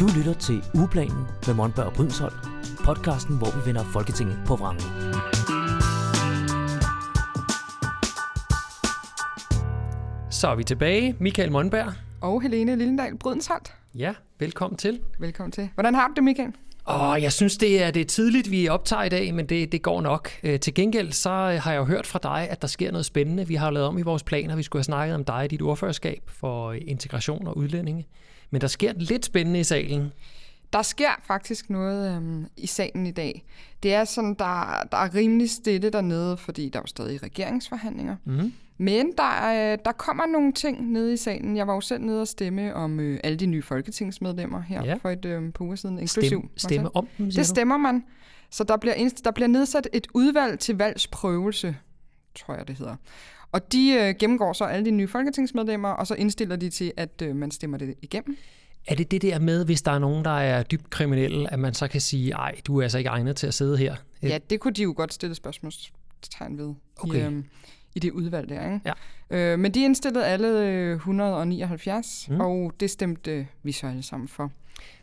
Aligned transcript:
Du 0.00 0.08
lytter 0.16 0.34
til 0.34 0.64
Ugeplanen 0.74 1.26
med 1.46 1.54
Monberg 1.54 1.86
og 1.86 1.92
Brydensholt, 1.92 2.34
podcasten, 2.84 3.38
hvor 3.38 3.46
vi 3.46 3.66
vender 3.66 3.84
Folketinget 3.84 4.38
på 4.46 4.56
vrangen. 4.56 4.82
Så 10.30 10.48
er 10.48 10.54
vi 10.54 10.64
tilbage. 10.64 11.16
Michael 11.20 11.52
Monberg. 11.52 11.92
Og 12.20 12.42
Helene 12.42 12.76
Lillendal 12.76 13.16
Brydensholt. 13.16 13.74
Ja, 13.94 14.14
velkommen 14.38 14.78
til. 14.78 15.00
Velkommen 15.18 15.52
til. 15.52 15.70
Hvordan 15.74 15.94
har 15.94 16.08
du 16.08 16.12
det, 16.16 16.24
Michael? 16.24 16.52
Åh, 16.88 17.22
jeg 17.22 17.32
synes, 17.32 17.56
det 17.56 17.82
er, 17.82 17.90
det 17.90 18.00
er 18.00 18.06
tidligt, 18.06 18.50
vi 18.50 18.68
optager 18.68 19.02
i 19.02 19.08
dag, 19.08 19.34
men 19.34 19.46
det, 19.46 19.72
det 19.72 19.82
går 19.82 20.00
nok. 20.00 20.30
Øh, 20.42 20.60
til 20.60 20.74
gengæld 20.74 21.12
så 21.12 21.30
har 21.30 21.72
jeg 21.72 21.78
jo 21.78 21.84
hørt 21.84 22.06
fra 22.06 22.18
dig, 22.22 22.48
at 22.50 22.62
der 22.62 22.68
sker 22.68 22.90
noget 22.90 23.04
spændende. 23.04 23.46
Vi 23.46 23.54
har 23.54 23.66
jo 23.66 23.72
lavet 23.72 23.88
om 23.88 23.98
i 23.98 24.02
vores 24.02 24.22
planer, 24.22 24.56
vi 24.56 24.62
skulle 24.62 24.80
have 24.80 24.84
snakket 24.84 25.14
om 25.14 25.24
dig 25.24 25.44
i 25.44 25.48
dit 25.48 25.62
ordførerskab 25.62 26.22
for 26.26 26.72
integration 26.72 27.46
og 27.46 27.56
udlændinge. 27.56 28.06
Men 28.50 28.60
der 28.60 28.66
sker 28.66 28.92
lidt 28.96 29.24
spændende 29.24 29.60
i 29.60 29.64
salen. 29.64 30.12
Der 30.72 30.82
sker 30.82 31.10
faktisk 31.26 31.70
noget 31.70 32.16
øhm, 32.16 32.46
i 32.56 32.66
salen 32.66 33.06
i 33.06 33.10
dag. 33.10 33.44
Det 33.82 33.94
er 33.94 34.04
sådan, 34.04 34.34
der, 34.34 34.82
der 34.92 34.98
er 34.98 35.14
rimelig 35.14 35.50
stille 35.50 35.90
dernede, 35.90 36.36
fordi 36.36 36.68
der 36.68 36.78
er 36.78 36.82
jo 36.82 36.86
stadig 36.86 37.22
regeringsforhandlinger. 37.22 38.16
Mm-hmm. 38.24 38.52
Men 38.78 39.12
der, 39.18 39.22
er, 39.40 39.76
der 39.76 39.92
kommer 39.92 40.26
nogle 40.26 40.52
ting 40.52 40.92
nede 40.92 41.12
i 41.12 41.16
salen. 41.16 41.56
Jeg 41.56 41.66
var 41.66 41.74
jo 41.74 41.80
selv 41.80 42.02
nede 42.02 42.20
og 42.20 42.28
stemme 42.28 42.74
om 42.74 43.00
øh, 43.00 43.20
alle 43.24 43.36
de 43.38 43.46
nye 43.46 43.62
folketingsmedlemmer 43.62 44.60
her 44.60 44.84
Ja. 44.84 44.94
for 44.94 45.10
et 45.10 45.24
øh, 45.24 45.52
par 45.52 45.64
uger 45.64 45.76
siden, 45.76 45.98
inklusiv 45.98 46.28
Stem, 46.40 46.50
stemme 46.56 46.96
om 46.96 47.08
dem, 47.18 47.30
Det 47.30 47.46
stemmer 47.46 47.76
man. 47.76 48.04
Så 48.50 48.64
der 48.64 48.76
bliver, 48.76 48.94
indst- 48.94 49.22
der 49.24 49.30
bliver 49.30 49.48
nedsat 49.48 49.88
et 49.92 50.06
udvalg 50.14 50.58
til 50.58 50.76
valgsprøvelse, 50.78 51.76
tror 52.34 52.54
jeg 52.54 52.68
det 52.68 52.76
hedder. 52.78 52.96
Og 53.52 53.72
de 53.72 53.90
øh, 54.00 54.14
gennemgår 54.18 54.52
så 54.52 54.64
alle 54.64 54.84
de 54.84 54.90
nye 54.90 55.08
folketingsmedlemmer, 55.08 55.88
og 55.88 56.06
så 56.06 56.14
indstiller 56.14 56.56
de 56.56 56.70
til, 56.70 56.92
at 56.96 57.22
øh, 57.22 57.36
man 57.36 57.50
stemmer 57.50 57.78
det 57.78 57.94
igennem. 58.02 58.36
Er 58.86 58.94
det 58.94 59.10
det 59.10 59.22
der 59.22 59.38
med, 59.38 59.64
hvis 59.64 59.82
der 59.82 59.92
er 59.92 59.98
nogen, 59.98 60.24
der 60.24 60.30
er 60.30 60.62
dybt 60.62 60.90
kriminelle, 60.90 61.52
at 61.52 61.58
man 61.58 61.74
så 61.74 61.88
kan 61.88 62.00
sige, 62.00 62.32
ej, 62.32 62.60
du 62.66 62.78
er 62.78 62.82
altså 62.82 62.98
ikke 62.98 63.08
egnet 63.10 63.36
til 63.36 63.46
at 63.46 63.54
sidde 63.54 63.76
her? 63.76 63.96
Ja, 64.22 64.38
det 64.50 64.60
kunne 64.60 64.72
de 64.74 64.82
jo 64.82 64.94
godt 64.96 65.12
stille 65.14 65.34
spørgsmålstegn 65.34 66.58
ved 66.58 66.74
Okay. 66.96 67.18
i, 67.18 67.20
øhm, 67.22 67.44
i 67.94 67.98
det 67.98 68.10
udvalg 68.10 68.48
der. 68.48 68.64
Ikke? 68.74 68.80
Ja. 69.30 69.52
Øh, 69.52 69.58
men 69.58 69.74
de 69.74 69.84
indstillede 69.84 70.26
alle 70.26 70.48
øh, 70.68 70.94
179, 70.96 72.26
Mm. 72.28 72.34
mm. 72.34 72.40
og 72.40 72.72
det 72.80 72.90
stemte 72.90 73.30
øh, 73.32 73.46
vi 73.62 73.72
så 73.72 73.86
alle 73.86 74.02
sammen 74.02 74.28
for. 74.28 74.50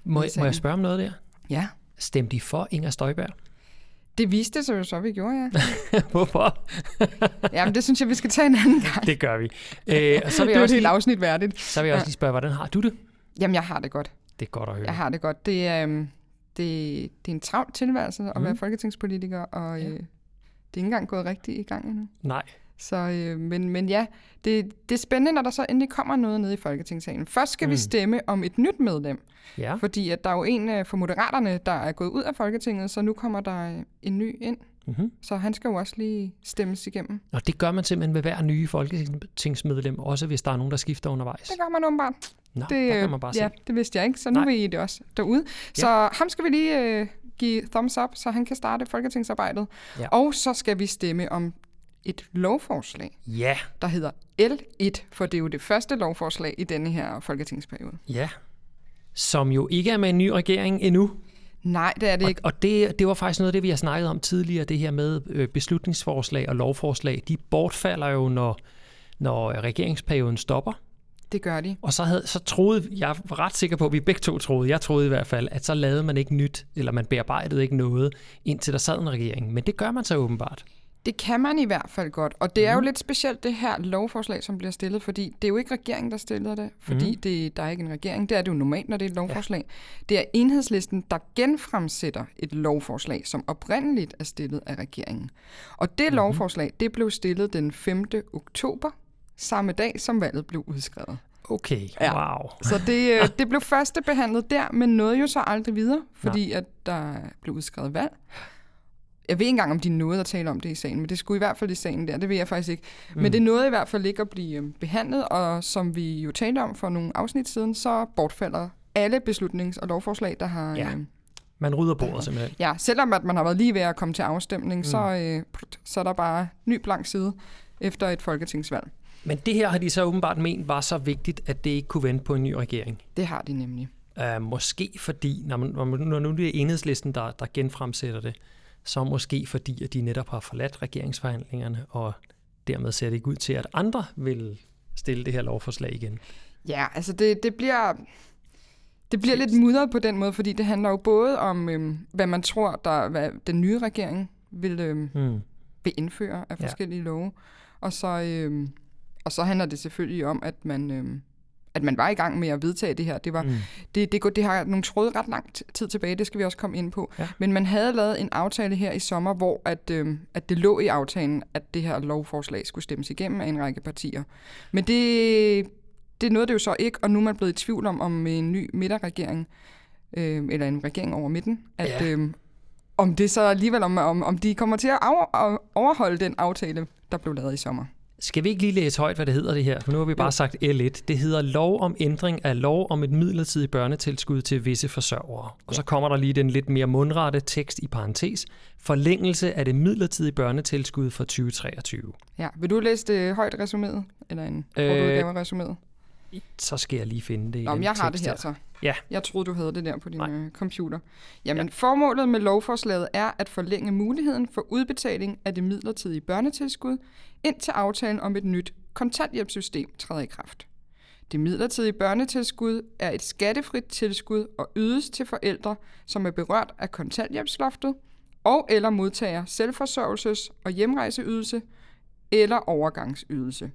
Må, 0.03 0.23
må 0.38 0.45
jeg 0.45 0.55
spørge 0.55 0.73
om 0.73 0.80
noget 0.80 1.00
der? 1.00 1.11
Ja, 1.50 1.67
Stemte 1.98 2.31
de 2.31 2.42
for 2.42 2.67
Inger 2.72 2.89
Støjberg? 2.89 3.30
Det 4.17 4.31
viste 4.31 4.63
sig 4.63 4.77
jo 4.77 4.83
så, 4.83 4.99
vi 4.99 5.11
gjorde, 5.11 5.49
ja. 5.94 6.02
Hvorfor? 6.11 6.58
Jamen, 7.53 7.75
det 7.75 7.83
synes 7.83 8.02
jeg, 8.02 8.09
vi 8.09 8.16
skal 8.16 8.30
tage 8.30 8.45
en 8.45 8.55
anden 8.55 8.81
gang. 8.81 9.05
Det 9.05 9.19
gør 9.19 9.38
vi. 9.38 9.49
Øh, 9.88 10.21
og 10.25 10.31
så 10.31 10.44
vil 10.45 10.53
det 10.53 10.58
er 10.58 10.61
også 10.61 10.73
et 10.73 10.75
helt 10.75 10.81
lige, 10.83 10.88
afsnit 10.88 11.21
værdigt. 11.21 11.59
så 11.59 11.81
vil 11.81 11.88
jeg 11.88 11.95
også 11.95 12.08
lige 12.08 12.13
spørge, 12.13 12.31
hvordan 12.31 12.52
har 12.52 12.67
du 12.67 12.80
det? 12.81 12.93
Jamen, 13.39 13.55
jeg 13.55 13.63
har 13.63 13.80
det 13.80 13.91
godt. 13.91 14.11
Det 14.39 14.45
er 14.45 14.49
godt 14.49 14.69
at 14.69 14.75
høre. 14.75 14.86
Jeg 14.86 14.95
har 14.95 15.09
det 15.09 15.21
godt. 15.21 15.45
Det 15.45 15.67
er, 15.67 15.83
øhm, 15.83 16.08
det, 16.58 17.11
det 17.25 17.31
er 17.31 17.36
en 17.36 17.39
travl 17.39 17.71
tilværelse 17.73 18.23
at 18.23 18.31
Mm. 18.38 18.43
være 18.43 18.55
folketingspolitiker, 18.58 19.39
og 19.39 19.80
Ja. 19.81 19.88
øh, 19.88 19.91
det 19.93 19.99
er 19.99 20.77
ikke 20.77 20.86
engang 20.88 21.08
gået 21.08 21.25
rigtigt 21.25 21.58
i 21.59 21.63
gang 21.63 21.86
endnu. 21.89 22.08
Nej. 22.21 22.43
Så, 22.78 22.95
øh, 22.95 23.40
men, 23.40 23.70
men 23.70 23.90
ja, 23.90 24.06
det, 24.45 24.72
det 24.90 24.95
er 24.95 25.00
spændende, 25.00 25.31
når 25.31 25.42
der 25.42 25.50
så 25.50 25.66
endelig 25.70 25.90
kommer 25.90 26.16
noget 26.16 26.42
nede 26.42 26.54
i 26.54 26.58
Folketingssalen. 26.58 27.28
Først 27.28 27.52
skal 27.52 27.67
mm. 27.67 27.72
Vi 27.72 27.78
stemme 27.78 28.20
om 28.28 28.44
et 28.44 28.58
nyt 28.58 28.80
medlem, 28.80 29.22
Ja. 29.58 29.73
fordi 29.76 30.09
at 30.09 30.23
der 30.23 30.30
er 30.30 30.34
jo 30.34 30.44
en 30.44 30.70
øh, 30.70 30.86
for 30.86 30.98
Moderaterne, 30.98 31.59
der 31.66 31.72
er 31.72 31.92
gået 31.92 32.09
ud 32.09 32.23
af 32.23 32.36
Folketinget, 32.36 32.92
så 32.92 33.02
nu 33.02 33.14
kommer 33.14 33.40
der 33.40 33.70
øh, 33.78 33.84
en 34.02 34.17
ny 34.17 34.38
ind. 34.42 34.58
Mm-hmm. 34.88 35.12
Så 35.22 35.36
han 35.38 35.54
skal 35.54 35.67
jo 35.70 35.76
også 35.76 35.94
lige 35.98 36.36
stemmes 36.44 36.88
igennem. 36.88 37.20
Og 37.32 37.48
det 37.48 37.58
gør 37.58 37.72
man 37.72 37.84
simpelthen 37.84 38.14
med 38.14 38.22
hver 38.22 38.42
nye 38.42 38.67
folketingsmedlem, 38.67 40.00
også 40.00 40.28
hvis 40.28 40.42
der 40.42 40.52
er 40.52 40.58
nogen, 40.58 40.72
der 40.72 40.78
skifter 40.78 41.10
undervejs. 41.10 41.42
Det 41.50 41.60
gør 41.60 41.70
man 41.70 41.86
åbenbart. 41.86 42.14
Nå, 42.54 42.62
Det, 42.62 42.70
der 42.70 42.94
kan 42.94 43.04
øh, 43.04 43.10
man 43.12 43.20
bare 43.20 43.32
ja, 43.36 43.50
se. 43.58 43.64
det 43.67 43.76
vidste 43.76 43.98
jeg 43.98 44.06
ikke, 44.08 44.20
så 44.20 44.30
nu 44.30 44.39
Nej. 44.39 44.45
ved 44.45 44.54
I 44.60 44.67
det 44.67 44.80
også 44.80 45.02
derude. 45.17 45.44
Så 45.73 46.10
ham 46.12 46.30
skal 46.30 46.45
vi 46.45 46.50
lige 46.50 46.80
øh, 46.82 47.08
give 47.38 47.62
thumbs 47.72 47.98
up, 47.98 48.10
så 48.14 48.32
han 48.32 48.45
kan 48.45 48.56
starte 48.56 48.86
folketingsarbejdet. 48.86 49.67
Ja. 50.00 50.08
Og 50.08 50.33
så 50.33 50.54
skal 50.54 50.80
vi 50.80 50.86
stemme 50.86 51.32
om 51.32 51.54
et 52.05 52.26
lovforslag, 52.33 53.17
Ja, 53.27 53.58
der 53.82 53.88
hedder 53.88 54.11
L1, 54.42 55.02
for 55.11 55.26
det 55.26 55.33
er 55.33 55.39
jo 55.39 55.48
det 55.48 55.61
første 55.61 55.95
lovforslag 55.95 56.55
i 56.58 56.64
denne 56.64 56.89
her 56.92 57.20
folketingsperiode. 57.20 57.98
ja. 58.10 58.30
Som 59.17 59.52
jo 59.52 59.67
ikke 59.71 59.92
er 59.92 59.98
med 59.98 60.10
en 60.10 60.17
ny 60.17 60.27
regering 60.30 60.82
endnu. 60.82 61.11
Nej, 61.64 61.93
det 61.99 62.10
er 62.10 62.16
det 62.16 62.23
Og, 62.23 62.30
ikke. 62.30 62.42
og 62.45 62.61
det, 62.61 62.99
det 62.99 63.08
var 63.08 63.14
faktisk 63.14 63.39
noget 63.39 63.48
af 63.48 63.54
det, 63.54 63.64
vi 63.64 63.70
har 63.70 63.76
snakket 63.77 64.10
om 64.10 64.20
tidligere, 64.20 64.66
det 64.66 64.77
her 64.80 64.92
med 64.92 65.21
øh, 65.30 65.48
beslutningsforslag 65.48 66.49
og 66.49 66.55
lovforslag. 66.55 67.23
De 67.27 67.38
bortfalder 67.38 68.08
jo, 68.08 68.30
når, 68.30 68.58
når 69.20 69.52
regeringsperioden 69.61 70.37
stopper. 70.37 70.73
Det 71.32 71.42
gør 71.42 71.61
de. 71.61 71.76
Og 71.82 71.93
så, 71.93 72.04
havde, 72.04 72.27
så 72.27 72.39
troede, 72.39 72.87
jeg 72.92 73.16
var 73.26 73.39
ret 73.39 73.55
sikker 73.55 73.77
på, 73.77 73.86
at 73.86 73.92
vi 73.92 73.99
begge 73.99 74.20
to 74.20 74.37
troede, 74.37 74.70
jeg 74.70 74.82
troede 74.82 75.05
i 75.05 75.10
hvert 75.10 75.27
fald, 75.27 75.48
at 75.52 75.66
så 75.66 75.73
lavede 75.73 76.04
man 76.04 76.17
ikke 76.17 76.36
nyt, 76.36 76.66
eller 76.76 76.92
man 76.92 77.05
bearbejdede 77.05 77.61
ikke 77.61 77.76
noget, 77.77 78.16
indtil 78.45 78.73
der 78.73 78.80
sad 78.80 78.99
en 78.99 79.10
regering. 79.10 79.54
Men 79.54 79.64
det 79.64 79.77
gør 79.77 79.92
man 79.92 80.04
så 80.04 80.16
åbenbart. 80.16 80.66
Det 81.05 81.17
kan 81.17 81.39
man 81.42 81.60
i 81.60 81.66
hvert 81.66 81.86
fald 81.89 82.11
godt. 82.11 82.33
Og 82.39 82.55
det 82.55 82.67
er 82.67 82.73
jo 82.73 82.80
Mhm. 82.80 82.86
lidt 82.86 82.99
specielt 82.99 83.43
det 83.43 83.54
her 83.54 83.77
lovforslag, 83.80 84.43
som 84.43 84.58
bliver 84.58 84.71
stillet, 84.71 85.04
fordi 85.04 85.36
det 85.42 85.48
er 85.48 85.49
jo 85.49 85.58
ikke 85.58 85.71
regeringen, 85.73 86.11
der 86.11 86.17
stiller 86.17 86.55
det, 86.55 86.70
fordi 86.80 87.11
Mhm. 87.11 87.21
det, 87.21 87.58
der 87.58 87.64
er 87.64 87.70
ikke 87.70 87.83
en 87.83 87.89
regering. 87.92 88.30
Det 88.30 88.38
er 88.38 88.42
det 88.42 88.48
jo 88.52 88.54
normalt, 88.58 88.89
når 88.89 88.98
det 88.98 89.05
er 89.05 89.10
et 89.10 89.16
lovforslag. 89.16 89.64
Ja. 89.67 90.04
Det 90.10 90.20
er 90.20 90.23
enhedslisten, 90.33 91.04
der 91.11 91.17
genfremsætter 91.36 92.26
et 92.38 92.54
lovforslag, 92.54 93.27
som 93.27 93.43
oprindeligt 93.48 94.16
er 94.20 94.23
stillet 94.23 94.61
af 94.66 94.76
regeringen. 94.76 95.30
Og 95.77 95.98
det 95.98 96.04
mm-hmm. 96.05 96.16
lovforslag, 96.16 96.73
det 96.80 96.92
blev 96.92 97.11
stillet 97.11 97.54
den 97.54 97.72
5. 97.72 98.05
oktober, 98.33 98.89
samme 99.37 99.72
dag 99.72 99.95
som 99.99 100.22
valget 100.22 100.45
blev 100.48 100.64
udskrevet. 100.67 101.17
Okay, 101.49 101.82
Ja. 102.02 102.37
wow. 102.39 102.49
Så 102.61 102.82
det, 102.87 103.22
øh, 103.22 103.30
det 103.39 103.49
blev 103.49 103.61
første 103.61 104.02
behandlet 104.02 104.49
der, 104.49 104.72
men 104.72 104.89
nåede 104.98 105.17
jo 105.20 105.27
så 105.27 105.43
aldrig 105.48 105.76
videre, 105.76 106.02
fordi 106.14 106.52
at 106.52 106.64
der 106.86 107.16
blev 107.42 107.55
udskrevet 107.55 107.93
valg. 107.93 108.11
Jeg 109.30 109.39
ved 109.39 109.45
ikke 109.45 109.49
engang, 109.49 109.71
om 109.71 109.80
de 109.80 109.89
nåede 109.89 110.19
at 110.19 110.25
tale 110.25 110.49
om 110.49 110.59
det 110.59 110.69
i 110.69 110.75
sagen, 110.75 110.97
men 110.97 111.09
det 111.09 111.17
skulle 111.17 111.37
i 111.37 111.39
hvert 111.39 111.58
fald 111.58 111.71
i 111.71 111.75
sagen 111.75 112.08
der, 112.08 112.17
det 112.17 112.30
ved 112.30 112.36
jeg 112.36 112.47
faktisk 112.47 112.69
ikke. 112.69 112.83
Mm. 113.15 113.21
Men 113.21 113.33
det 113.33 113.41
nåede 113.41 113.65
i 113.65 113.69
hvert 113.69 113.87
fald 113.87 114.05
ikke 114.05 114.21
at 114.21 114.30
blive 114.30 114.58
øh, 114.58 114.63
behandlet, 114.80 115.27
og 115.27 115.63
som 115.63 115.95
vi 115.95 116.21
jo 116.21 116.31
talte 116.31 116.59
om 116.59 116.75
for 116.75 116.89
nogle 116.89 117.17
afsnit 117.17 117.49
siden, 117.49 117.75
så 117.75 118.05
bortfalder 118.15 118.69
alle 118.95 119.21
beslutnings- 119.30 119.77
og 119.81 119.87
lovforslag, 119.87 120.37
der 120.39 120.45
har... 120.45 120.75
Ja. 120.75 120.89
Øh, 120.89 120.97
Man 121.59 121.75
rydder 121.75 121.93
bordet 121.95 122.23
simpelthen. 122.23 122.55
ja, 122.59 122.73
selvom 122.77 123.13
at 123.13 123.23
man 123.23 123.36
har 123.36 123.43
været 123.43 123.58
lige 123.58 123.73
ved 123.73 123.81
at 123.81 123.95
komme 123.95 124.13
til 124.13 124.21
afstemning, 124.21 124.80
mm. 124.80 124.83
så, 124.83 124.97
øh, 124.97 125.43
så 125.83 125.99
er 125.99 126.03
der 126.03 126.13
bare 126.13 126.47
ny 126.65 126.81
blank 126.83 127.05
side 127.05 127.33
efter 127.81 128.09
et 128.09 128.21
folketingsvalg. 128.21 128.88
Men 129.24 129.38
det 129.45 129.53
her 129.53 129.69
har 129.69 129.77
de 129.77 129.89
så 129.89 130.03
åbenbart 130.03 130.38
ment 130.38 130.68
var 130.68 130.81
så 130.81 130.97
vigtigt, 130.97 131.42
at 131.45 131.63
det 131.63 131.69
ikke 131.69 131.88
kunne 131.88 132.03
vente 132.03 132.24
på 132.24 132.36
en 132.36 132.44
ny 132.44 132.53
regering. 132.53 133.01
Det 133.18 133.25
har 133.25 133.42
de 133.42 133.53
nemlig. 133.53 133.89
Uh, 134.21 134.42
måske 134.42 134.92
fordi, 135.00 135.44
når, 135.45 135.57
man, 135.57 136.00
når 136.00 136.19
nu 136.19 136.31
det 136.31 136.47
er 136.47 136.51
enhedslisten, 136.53 137.12
der, 137.12 137.31
der 137.31 137.45
genfremsætter 137.53 138.21
det, 138.21 138.36
så 138.86 139.04
måske 139.04 139.46
fordi, 139.48 139.84
at 139.84 139.94
de 139.94 140.01
netop 140.01 140.30
har 140.30 140.40
forladt 140.40 140.81
regeringsforhandlingerne, 140.81 141.86
og 141.90 142.13
dermed 142.68 142.92
ser 142.92 143.10
det 143.10 143.16
ikke 143.16 143.28
ud 143.28 143.36
til, 143.36 143.54
at 143.54 143.68
andre 143.74 144.06
vil 144.16 144.57
stille 144.96 145.24
det 145.24 145.34
her 145.34 145.42
lovforslag 145.42 145.94
igen. 145.96 146.19
Ja, 146.68 146.86
altså 146.96 147.13
det, 147.13 147.44
det 147.44 147.56
bliver... 147.56 147.94
Det 149.12 149.22
bliver 149.22 149.36
lidt 149.36 149.60
mudret 149.60 149.92
på 149.92 150.00
den 150.00 150.18
måde, 150.18 150.34
fordi 150.34 150.54
det 150.54 150.66
handler 150.66 150.90
jo 150.90 150.98
både 150.98 151.40
om, 151.40 151.69
øhm, 151.69 151.98
hvad 152.12 152.28
man 152.28 152.42
tror, 152.42 152.81
der, 152.86 153.10
hvad 153.10 153.30
den 153.48 153.62
nye 153.62 153.80
regering 153.80 154.31
vil, 154.51 154.80
øhm, 154.80 155.10
Hmm. 155.13 155.40
vil 155.84 155.94
indføre 155.98 156.46
af 156.50 156.56
Ja. 156.60 156.66
forskellige 156.66 157.02
love. 157.02 157.31
Og 157.81 157.94
så, 157.94 158.07
øhm, 158.07 158.69
og 159.25 159.31
så 159.31 159.44
handler 159.44 159.66
det 159.66 159.80
selvfølgelig 159.80 160.25
om, 160.25 160.40
at 160.44 160.66
man, 160.66 160.92
øhm, 160.92 161.22
at 161.75 161.83
man 161.83 161.97
var 161.97 162.09
i 162.09 162.13
gang 162.13 162.39
med 162.39 162.47
at 162.47 162.63
vedtage 162.63 162.94
det 162.94 163.06
her. 163.06 163.18
Det, 163.18 163.33
var, 163.33 163.41
Mm. 163.44 163.50
det, 163.95 164.12
det, 164.12 164.21
går- 164.21 164.30
det 164.30 164.44
har 164.44 164.63
nogle 164.63 164.83
tråde 164.83 165.12
ret 165.15 165.27
lang 165.27 165.45
t- 165.57 165.62
tid 165.74 165.88
tilbage, 165.88 166.15
det 166.15 166.27
skal 166.27 166.39
vi 166.39 166.44
også 166.44 166.57
komme 166.57 166.77
ind 166.77 166.91
på. 166.91 167.12
Ja. 167.19 167.27
Men 167.38 167.53
man 167.53 167.65
havde 167.65 167.94
lavet 167.94 168.21
en 168.21 168.30
aftale 168.31 168.75
her 168.75 168.91
i 168.91 169.00
sommer, 169.00 169.33
hvor 169.33 169.62
at, 169.65 169.89
øhm, 169.91 170.19
at 170.33 170.50
det 170.50 170.57
lå 170.57 170.80
i 170.80 170.88
aftalen, 170.88 171.44
at 171.53 171.74
det 171.74 171.81
her 171.81 172.00
lovforslag 172.00 172.68
skulle 172.68 172.83
stemmes 172.83 173.09
igennem 173.09 173.41
af 173.41 173.47
en 173.47 173.59
række 173.59 173.81
partier. 173.81 174.24
Men 174.71 174.83
det, 174.83 175.68
det 176.21 176.31
nåede 176.31 176.47
det 176.47 176.53
jo 176.53 176.59
så 176.59 176.75
ikke, 176.80 177.00
og 177.01 177.12
nu 177.12 177.19
er 177.19 177.24
man 177.24 177.36
blevet 177.36 177.51
i 177.62 177.65
tvivl 177.65 177.86
om, 177.86 178.01
om 178.01 178.28
en 178.28 178.51
ny 178.51 178.69
midterregering, 178.74 179.48
øh, 180.18 180.44
eller 180.51 180.68
en 180.68 180.83
regering 180.83 181.13
over 181.16 181.30
midten, 181.30 181.60
at 181.78 182.01
Ja. 182.01 182.12
øh, 182.12 182.31
om 182.98 183.16
det 183.16 183.31
så 183.31 183.42
alligevel, 183.42 183.83
om, 183.83 183.98
om, 183.98 184.24
om 184.24 184.38
de 184.38 184.56
kommer 184.56 184.78
til 184.78 184.88
at 184.88 185.00
over, 185.01 185.57
overholde 185.75 186.18
den 186.18 186.36
aftale, 186.38 186.88
der 187.12 187.18
blev 187.18 187.33
lavet 187.36 187.54
i 187.54 187.57
sommer. 187.57 187.86
Skal 188.20 188.44
vi 188.44 188.50
ikke 188.50 188.62
lige 188.62 188.72
læse 188.72 188.98
højt, 189.00 189.16
hvad 189.16 189.26
det 189.26 189.34
hedder 189.34 189.54
det 189.54 189.64
her? 189.64 189.80
For 189.80 189.92
nu 189.92 189.98
har 189.98 190.06
vi 190.06 190.16
bare 190.16 190.32
sagt 190.32 190.56
L1. 190.64 191.02
Det 191.08 191.18
hedder 191.18 191.42
Lov 191.42 191.82
om 191.82 191.96
ændring 192.00 192.46
af 192.46 192.62
lov 192.62 192.88
om 192.90 193.04
et 193.04 193.12
midlertidigt 193.12 193.72
børnetilskud 193.72 194.42
til 194.42 194.66
visse 194.66 194.88
forsørgere. 194.90 195.50
Og 195.68 195.76
så 195.76 195.84
kommer 195.84 196.10
der 196.10 196.18
lige 196.18 196.34
den 196.34 196.50
lidt 196.50 196.70
mere 196.70 196.86
mundrette 196.86 197.40
tekst 197.40 197.80
i 197.80 197.88
parentes. 197.88 198.46
Forlængelse 198.80 199.54
af 199.54 199.66
det 199.66 199.76
midlertidige 199.76 200.32
børnetilskud 200.32 201.10
for 201.12 201.24
2023. 201.24 202.02
Ja, 202.38 202.48
vil 202.56 202.70
du 202.70 202.80
læse 202.80 203.06
det 203.06 203.36
højt 203.36 203.56
resumeret, 203.60 204.04
eller 204.30 204.44
en 204.44 204.66
Øh, 204.78 204.92
udgave 204.92 205.30
af 205.30 205.36
resumeret? 205.36 205.76
Så 206.60 206.78
skal 206.78 206.98
jeg 206.98 207.08
lige 207.08 207.22
finde 207.22 207.54
det 207.54 207.64
Nå, 207.64 207.74
men 207.76 207.84
jeg 207.84 207.92
har 207.92 208.10
det 208.10 208.22
her 208.22 208.36
så. 208.36 208.54
Ja. 208.86 208.96
Jeg 209.10 209.24
troede, 209.24 209.46
du 209.46 209.54
havde 209.54 209.72
det 209.72 209.86
der 209.86 209.98
på 209.98 210.10
din 210.10 210.18
Nej. 210.18 210.30
øh, 210.30 210.52
computer. 210.52 211.00
Jamen, 211.46 211.66
ja. 211.66 211.72
formålet 211.74 212.30
med 212.30 212.40
lovforslaget 212.40 213.08
er 213.14 213.32
at 213.40 213.50
forlænge 213.50 213.92
muligheden 213.92 214.48
for 214.48 214.66
udbetaling 214.70 215.40
af 215.46 215.56
det 215.56 215.64
midlertidige 215.64 216.22
børnetilskud, 216.22 216.98
indtil 217.44 217.72
aftalen 217.72 218.20
om 218.20 218.36
et 218.36 218.44
nyt 218.44 218.74
kontanthjælpssystem 218.94 219.90
træder 219.98 220.22
i 220.22 220.26
kraft. 220.26 220.68
Det 221.32 221.40
midlertidige 221.40 221.94
børnetilskud 221.94 222.82
er 223.00 223.12
et 223.12 223.24
skattefrit 223.24 223.86
tilskud 223.86 224.48
og 224.58 224.72
ydes 224.76 225.10
til 225.10 225.26
forældre, 225.26 225.76
som 226.06 226.26
er 226.26 226.31
berørt 226.31 226.74
af 226.80 226.92
kontanthjælpsloftet 226.92 227.94
og 228.44 228.68
eller 228.70 228.90
modtager 228.90 229.46
selvforsørgelses- 229.46 230.50
og 230.64 230.72
hjemrejseydelse 230.72 231.62
eller 232.31 232.58
overgangsydelse. 232.58 233.72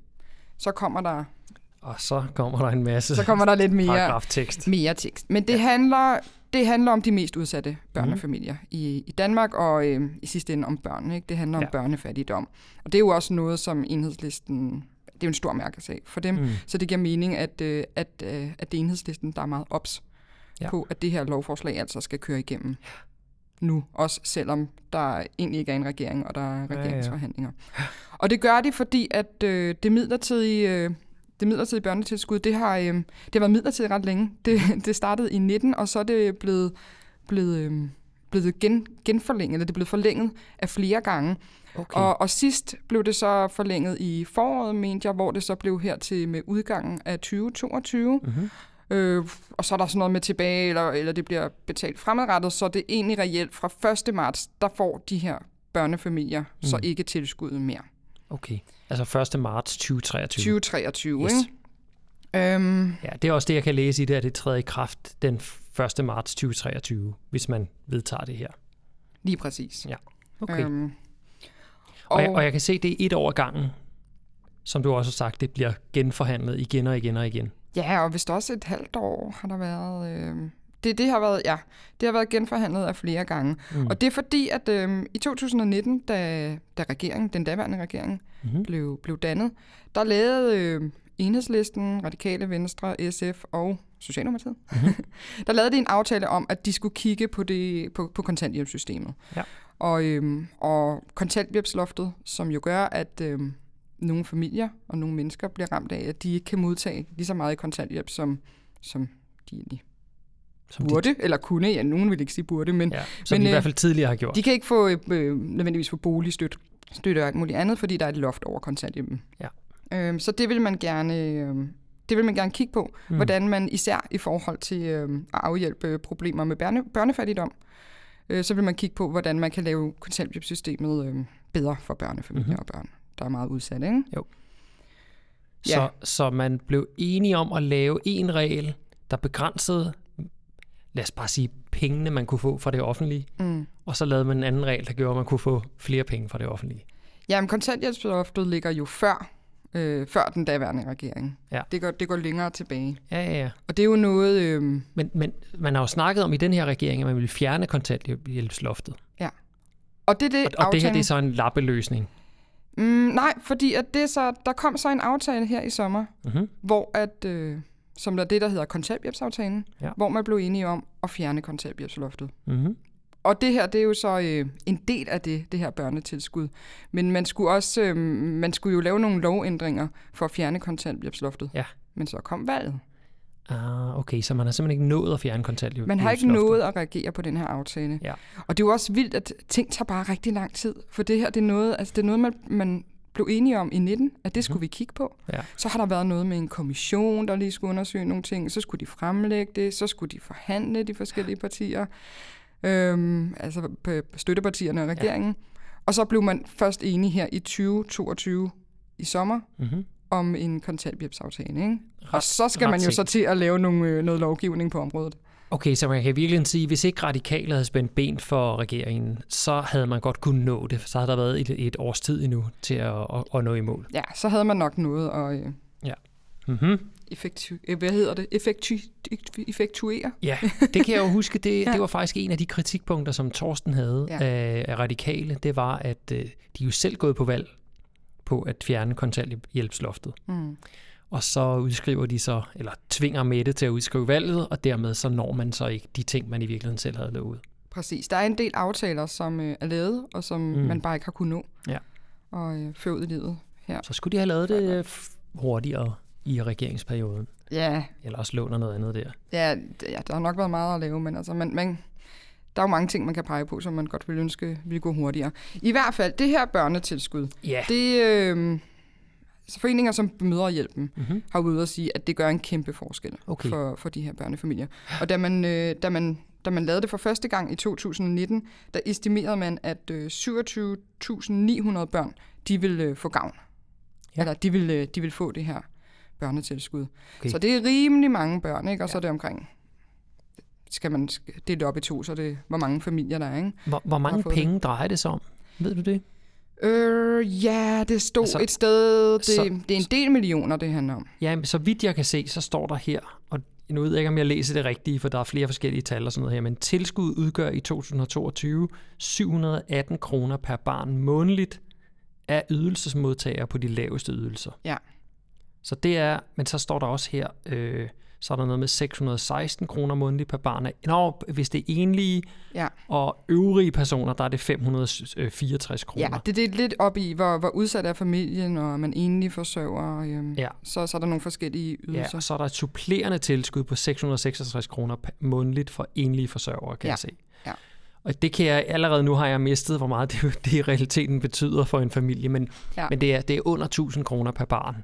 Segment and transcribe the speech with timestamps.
[0.59, 1.25] Så kommer der
[1.83, 4.69] Og så kommer der en masse så kommer der lidt mere, paragraftekst.
[4.69, 5.31] mere tekst.
[5.31, 5.59] Men det, ja.
[5.59, 6.19] handler,
[6.53, 8.67] det handler om de mest udsatte børnefamilier mm.
[8.71, 11.11] i, i Danmark, og øh, i sidste ende om børn.
[11.13, 11.25] Ikke?
[11.29, 11.71] Det handler om Ja.
[11.71, 12.49] børnefattigdom.
[12.85, 14.85] Og det er jo også noget, som enhedslisten...
[15.07, 16.49] Det er jo en stor mærkesag for dem, mm.
[16.67, 19.65] så det giver mening, at, øh, at, øh, at det er enhedslisten, der er meget
[19.71, 20.03] ops
[20.61, 20.65] Ja.
[20.65, 20.71] ja.
[20.71, 22.77] på, at det her lovforslag altså skal køre igennem
[23.61, 26.77] nu, også selvom der egentlig ikke er en regering, og der er ja.
[26.77, 27.51] regeringsforhandlinger.
[28.19, 30.71] Og det gør de, fordi at øh, det midlertidige...
[30.71, 30.91] Øh,
[31.41, 34.31] det midlertidige børnetilskud, det har, øh, det har været midlertidigt ret længe.
[34.45, 36.73] Det, det startede i 19, og så er det blevet,
[37.29, 37.89] blevet, øh,
[38.31, 41.37] blevet gen, genforlænget, eller det er blevet forlænget af flere gange.
[41.75, 42.01] Okay.
[42.01, 45.81] Og, og sidst blev det så forlænget i foråret, mente jeg, hvor det så blev
[45.81, 48.21] her til med udgangen af 2022.
[48.23, 48.51] Mhm.
[48.91, 52.53] Øh, og så er der sådan noget med tilbage, eller, eller det bliver betalt fremadrettet,
[52.53, 54.15] så det er egentlig reelt fra 1.
[54.15, 55.39] marts, der får de her
[55.73, 56.69] børnefamilier mm.
[56.69, 57.83] så ikke tilskuddet mere.
[58.31, 58.59] okay.
[58.91, 59.41] Altså 1.
[59.41, 60.43] marts 2023.
[60.43, 61.33] 2023, Yes.
[61.33, 62.55] ikke?
[62.55, 64.61] Øhm, Ja, det er også det, jeg kan læse i det, at det træder i
[64.63, 65.35] kraft den
[65.99, 66.05] 1.
[66.05, 68.49] marts 2023, hvis man vedtager det her.
[69.23, 69.87] lige præcis.
[69.89, 69.97] Ja,
[70.41, 70.65] okay.
[70.65, 70.91] Øhm, og,
[72.17, 73.67] og, jeg, og jeg kan se, det er et år gangen,
[74.65, 77.53] som du også har sagt, det bliver genforhandlet igen og igen og igen.
[77.77, 80.17] Ja, og hvis der også et halvt år har der været...
[80.17, 80.51] Øh,
[80.85, 81.57] det, det har været, ja,
[82.01, 83.57] det har været genforhandlet af flere gange.
[83.75, 83.87] Mm.
[83.87, 88.63] Og det er fordi, at øh, i 2019, da, da regeringen, den daværende regering, mm-hmm.
[88.63, 89.51] blev, blev dannet,
[89.95, 95.05] der lavede øh, Enhedslisten, Radikale Venstre, SF og Socialdemokratiet, mm-hmm.
[95.47, 99.15] der lavede de en aftale om, at de skulle kigge på, det, på, på kontanthjælpssystemet.
[99.37, 99.43] Ja.
[99.79, 103.55] Og, øhm, og kontanthjælpsloftet, som jo gør, at øhm,
[103.99, 107.35] nogle familier og nogle mennesker bliver ramt af, at de ikke kan modtage lige så
[107.35, 108.39] meget i kontanthjælp, som,
[108.81, 109.09] som
[109.51, 109.83] de egentlig
[110.71, 111.69] Som burde, de, eller kunne.
[111.69, 113.75] Ja, nogen vil ikke sige burde, men ja, som men, de i øh, hvert fald
[113.75, 114.37] tidligere har gjort.
[114.37, 116.59] de kan ikke få øh, øh, nødvendigvis få boligstøtte
[116.93, 119.23] støtte og alt muligt andet, fordi der er et loft over kontanthjælpen.
[119.41, 119.49] Ja.
[119.93, 121.19] Øhm, så det vil man gerne...
[121.19, 121.55] Øh,
[122.09, 123.17] det vil man gerne kigge på, mm.
[123.17, 127.53] hvordan man især i forhold til øh, at afhjælpe problemer med børne, børnefattigdom,
[128.29, 131.15] øh, så vil man kigge på, hvordan man kan lave kontanthjælpssystemet øh,
[131.53, 132.51] bedre for børnefamilier Mhm.
[132.51, 132.59] mm-hmm.
[132.61, 132.89] og børn,
[133.19, 133.87] der er meget udsatte.
[133.87, 134.03] Ikke?
[135.65, 135.87] Så, Ja.
[136.05, 138.75] så man blev enige om at lave en regel,
[139.11, 139.93] der begrænsede,
[140.93, 143.67] lad os bare sige, pengene, man kunne få fra det offentlige, Mm.
[143.87, 146.29] og så lavede man en anden regel, der gjorde, at man kunne få flere penge
[146.29, 146.85] fra det offentlige.
[147.29, 149.31] Jamen, kontanthjælpsloftet ligger jo før,
[149.75, 151.39] øh, før den daværende regering.
[151.53, 151.61] Ja.
[151.73, 152.97] Det, går, det går længere tilbage.
[153.11, 153.51] Ja, ja, ja.
[153.69, 154.41] Og det er jo noget...
[154.41, 154.63] Øh,
[154.95, 157.67] Men, men man har jo snakket om i den her regering, at man ville fjerne
[157.67, 158.95] kontanthjælpsloftet.
[160.07, 162.09] og det det, Og, og det her det er så en lappeløsning.
[162.77, 166.49] Mm, nej, fordi at det så, der kom så en aftale her i sommer, Mm-hmm.
[166.61, 167.59] hvor at, øh,
[168.01, 169.91] som der er det, der hedder kontanthjælpsaftalen, Ja.
[169.97, 172.31] hvor man blev enige om at fjerne kontanthjælpsloftet.
[172.47, 172.77] Mm-hmm.
[173.23, 176.49] Og det her, det er jo så øh, en del af det, det her børnetilskud.
[176.93, 181.51] Men man skulle også, øh, man skulle jo lave nogle lovændringer for at fjerne kontanthjælpsloftet.
[181.55, 181.65] Ja.
[181.95, 182.81] Men så kom valget.
[183.49, 185.89] Ah, okay, så man har simpelthen ikke nået at fjerne kontanthjælpsloftet.
[185.89, 188.01] Man har ikke nået at reagere på den her aftale.
[188.03, 188.13] Ja.
[188.47, 190.75] Og det er jo også vildt, at ting tager bare rigtig lang tid.
[190.91, 192.85] For det her, det er noget, altså det er noget man, man
[193.25, 194.63] blev enige om i 19, at det skulle Mhm.
[194.63, 195.17] vi kigge på.
[195.33, 195.41] Ja.
[195.57, 198.51] Så har der været noget med en kommission, der lige skulle undersøge nogle ting.
[198.53, 199.75] Så skulle de fremlægge det.
[199.75, 201.87] Så skulle de forhandle de forskellige partier.
[202.63, 203.69] Øhm, altså
[204.17, 205.29] støttepartierne og regeringen.
[205.39, 205.61] Ja.
[205.87, 208.51] Og så blev man først enige her i 2022
[208.99, 209.85] i sommer Mm-hmm.
[210.11, 211.49] om en kontanthjælpsaftale.
[211.63, 211.79] Ikke?
[212.03, 212.95] Og Ret- så skal man jo sent.
[212.95, 215.17] så til at lave nogle, øh, noget lovgivning på området.
[215.51, 219.61] Okay, så man kan virkelig sige, hvis ikke radikale havde spændt ben for regeringen, så
[219.61, 220.81] havde man godt kunne nå det.
[220.81, 223.61] Så havde der været et, et års tid endnu til at, at, at nå i
[223.61, 223.87] mål.
[223.95, 225.53] Ja, så havde man nok noget at øh,
[226.49, 226.79] Mm-hmm.
[227.15, 228.27] effektu- øh, hvad hedder det?
[228.35, 230.13] Effektu- effektuere.
[230.23, 230.39] Ja,
[230.75, 231.39] det kan jeg jo huske.
[231.39, 231.73] Det, Ja.
[231.73, 234.15] det var faktisk en af de kritikpunkter, som Torsten havde Ja.
[234.15, 234.25] ja.
[234.25, 235.37] af, af radikale.
[235.43, 236.25] Det var, at øh,
[236.59, 237.49] de jo selv gået på valg
[238.25, 240.13] på at fjerne kontanthjælpsloftet.
[240.27, 240.57] Mm.
[241.11, 245.09] Og så udskriver de så, eller tvinger Mette til at udskrive valget, og dermed så
[245.09, 247.39] når man så ikke de ting, man i virkeligheden selv havde lovet.
[247.71, 248.09] Præcis.
[248.09, 250.59] Der er en del aftaler, som øh, er lavet, og som mm.
[250.59, 251.47] Man bare ikke har kunnet nå.
[251.73, 251.79] Ja.
[252.31, 253.81] Og øh, føre ud i livet her.
[253.85, 254.85] Så skulle de have lavet det øh,
[255.35, 257.27] hurtigere i regeringsperioden.
[257.51, 259.11] Ja, Eller også låner noget andet der.
[259.33, 259.55] ja,
[259.89, 261.79] ja, der har nok været meget at lave, men altså, man, man,
[262.57, 264.81] der er jo mange ting, man kan pege på, som man godt ville ønske ville
[264.81, 265.31] gå hurtigere.
[265.63, 267.65] I hvert fald, det her børnetilskud, Ja.
[267.69, 268.59] det øh,
[269.51, 271.23] så foreninger som Møderhjælpen Mm-hmm.
[271.31, 273.49] har ude at sige, at det gør en kæmpe forskel Okay.
[273.49, 274.67] for, for de her børnefamilier.
[275.01, 278.47] Og da man, øh, da, man, da man lavede det for første gang i 2019,
[278.75, 282.15] der estimerede man, at øh, 27.900 børn,
[282.49, 283.33] de ville øh, få gavn.
[284.17, 284.21] Ja.
[284.23, 285.61] Eller de ville, øh, de ville få det her
[286.19, 286.87] børnetilskud.
[287.21, 287.31] Okay.
[287.31, 288.85] Så det er rimelig mange børn, ikke?
[288.85, 288.93] Og ja.
[288.93, 289.49] så er det omkring,
[290.71, 291.07] skal man
[291.49, 293.53] dele det op i to, så er det, hvor mange familier der er, ikke?
[293.67, 295.21] Hvor, hvor mange penge drejer det sig om?
[295.59, 296.03] Ved du det?
[296.63, 300.73] Øh, ja, det stod Altså, et sted, det, så- det er en del millioner, det
[300.73, 301.07] handler om.
[301.21, 303.41] Ja, men så vidt jeg kan se, så står der her, og
[303.71, 306.07] nu ved jeg ikke, om jeg læser det rigtige, for der er flere forskellige tal
[306.07, 311.61] og sådan noget her, men tilskud udgør i 2022 718 kroner per barn månedligt
[312.29, 314.51] af ydelsesmodtagere på de laveste ydelser.
[314.65, 314.77] Ja.
[315.63, 317.89] Så det er, men så står der også her, øh,
[318.21, 320.67] så er der noget med 616 kroner månedligt per barn.
[320.87, 322.23] Nå, hvis det er enlige
[322.55, 322.69] Ja.
[322.89, 326.09] og øvrige personer, der er det 564 kroner.
[326.13, 329.33] Ja, det, det er lidt op i, hvor, hvor udsat er familien, og man egentlig
[329.33, 330.01] forsørger.
[330.01, 330.49] Øhm, Ja.
[330.63, 332.17] så, så er der nogle forskellige Ja, ydelser.
[332.19, 336.89] og så er der et supplerende tilskud på 666 kroner månedligt for enlige forsørgere, kan
[336.89, 337.09] Ja, jeg se.
[337.47, 337.53] ja.
[338.05, 341.21] Og det kan jeg allerede nu har jeg mistet, hvor meget det, det i realiteten
[341.21, 342.87] betyder for en familie, men, Ja.
[342.91, 344.77] men det, er, det er under 1000 kroner per barn,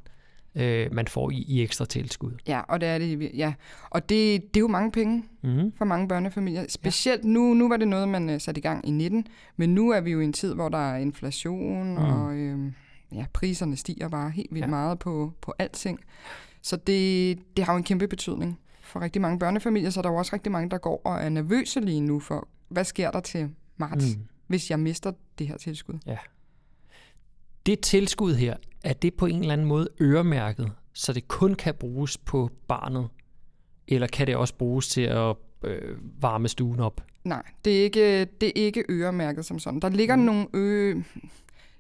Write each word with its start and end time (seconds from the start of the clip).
øh, 0.57 0.95
man 0.95 1.09
får 1.09 1.31
i, 1.31 1.35
i 1.49 1.63
ekstra 1.63 1.85
tilskud. 1.85 2.33
Ja, 2.47 2.61
og 2.69 2.81
det 2.81 2.89
er 2.89 2.99
det, 2.99 3.31
ja. 3.35 3.53
Og 3.91 4.09
det, 4.09 4.43
det 4.55 4.57
er 4.57 4.61
jo 4.61 4.69
mange 4.69 4.93
penge 4.93 5.25
Mm. 5.43 5.73
for 5.79 5.85
mange 5.85 6.09
børnefamilier. 6.09 6.65
Specielt 6.69 7.25
ja. 7.25 7.29
nu, 7.29 7.55
nu 7.55 7.69
var 7.69 7.77
det 7.77 7.89
noget, 7.89 8.09
man 8.09 8.31
uh, 8.31 8.41
satte 8.41 8.59
i 8.59 8.63
gang 8.63 8.89
i 8.89 8.91
19, 8.91 9.27
men 9.57 9.75
nu 9.75 9.91
er 9.91 10.01
vi 10.01 10.11
jo 10.11 10.21
i 10.21 10.25
en 10.25 10.33
tid, 10.33 10.55
hvor 10.55 10.69
der 10.69 10.79
er 10.93 10.97
inflation, 10.97 11.91
mm. 11.91 11.97
og 11.97 12.35
øhm, 12.37 12.73
ja, 13.13 13.27
priserne 13.33 13.77
stiger 13.77 14.09
bare 14.09 14.31
helt 14.31 14.49
vildt 14.51 14.63
Ja. 14.63 14.67
ja. 14.67 14.71
meget 14.71 14.99
på, 14.99 15.33
på 15.41 15.55
alting. 15.59 16.01
Så 16.63 16.77
det, 16.77 17.39
det 17.57 17.65
har 17.65 17.73
jo 17.73 17.77
en 17.77 17.85
kæmpe 17.85 18.09
betydning 18.09 18.59
for 18.81 19.01
rigtig 19.01 19.23
mange 19.23 19.39
børnefamilier, 19.39 19.91
så 19.91 20.03
der 20.03 20.09
er 20.09 20.13
jo 20.13 20.19
også 20.19 20.31
rigtig 20.33 20.53
mange, 20.53 20.71
der 20.71 20.79
går 20.79 21.03
og 21.05 21.17
er 21.17 21.29
nervøse 21.29 21.81
lige 21.81 22.01
nu 22.01 22.21
for, 22.21 22.49
hvad 22.69 22.85
sker 22.85 23.11
der 23.11 23.21
til 23.21 23.49
marts, 23.77 24.17
Mm. 24.17 24.23
hvis 24.47 24.71
jeg 24.71 24.81
mister 24.81 25.13
det 25.39 25.49
her 25.49 25.57
tilskud? 25.57 25.95
Det 27.67 27.81
tilskud 27.81 28.35
her, 28.35 28.57
er 28.87 28.93
det 28.93 29.15
på 29.15 29.27
en 29.27 29.41
eller 29.41 29.53
anden 29.53 29.67
måde 29.67 29.89
øremærket, 30.01 30.73
så 30.93 31.13
det 31.13 31.29
kun 31.29 31.55
kan 31.55 31.75
bruges 31.75 32.19
på 32.19 32.51
barnet? 32.69 33.09
Eller 33.89 34.07
kan 34.07 34.27
det 34.27 34.37
også 34.37 34.55
bruges 34.55 34.89
til 34.89 35.01
at 35.01 35.37
øh, 35.65 35.97
varme 36.21 36.49
stuen 36.49 36.81
op? 36.81 37.05
Nej, 37.25 37.43
det 37.65 37.79
er 37.79 37.83
ikke, 37.83 38.25
det 38.25 38.47
er 38.49 38.53
ikke 38.55 38.85
øremærket 38.91 39.45
som 39.45 39.59
sådan. 39.59 39.81
Der 39.81 39.89
ligger 39.89 40.17
mm. 40.17 40.23
nogle, 40.23 40.47
ø, 40.55 40.95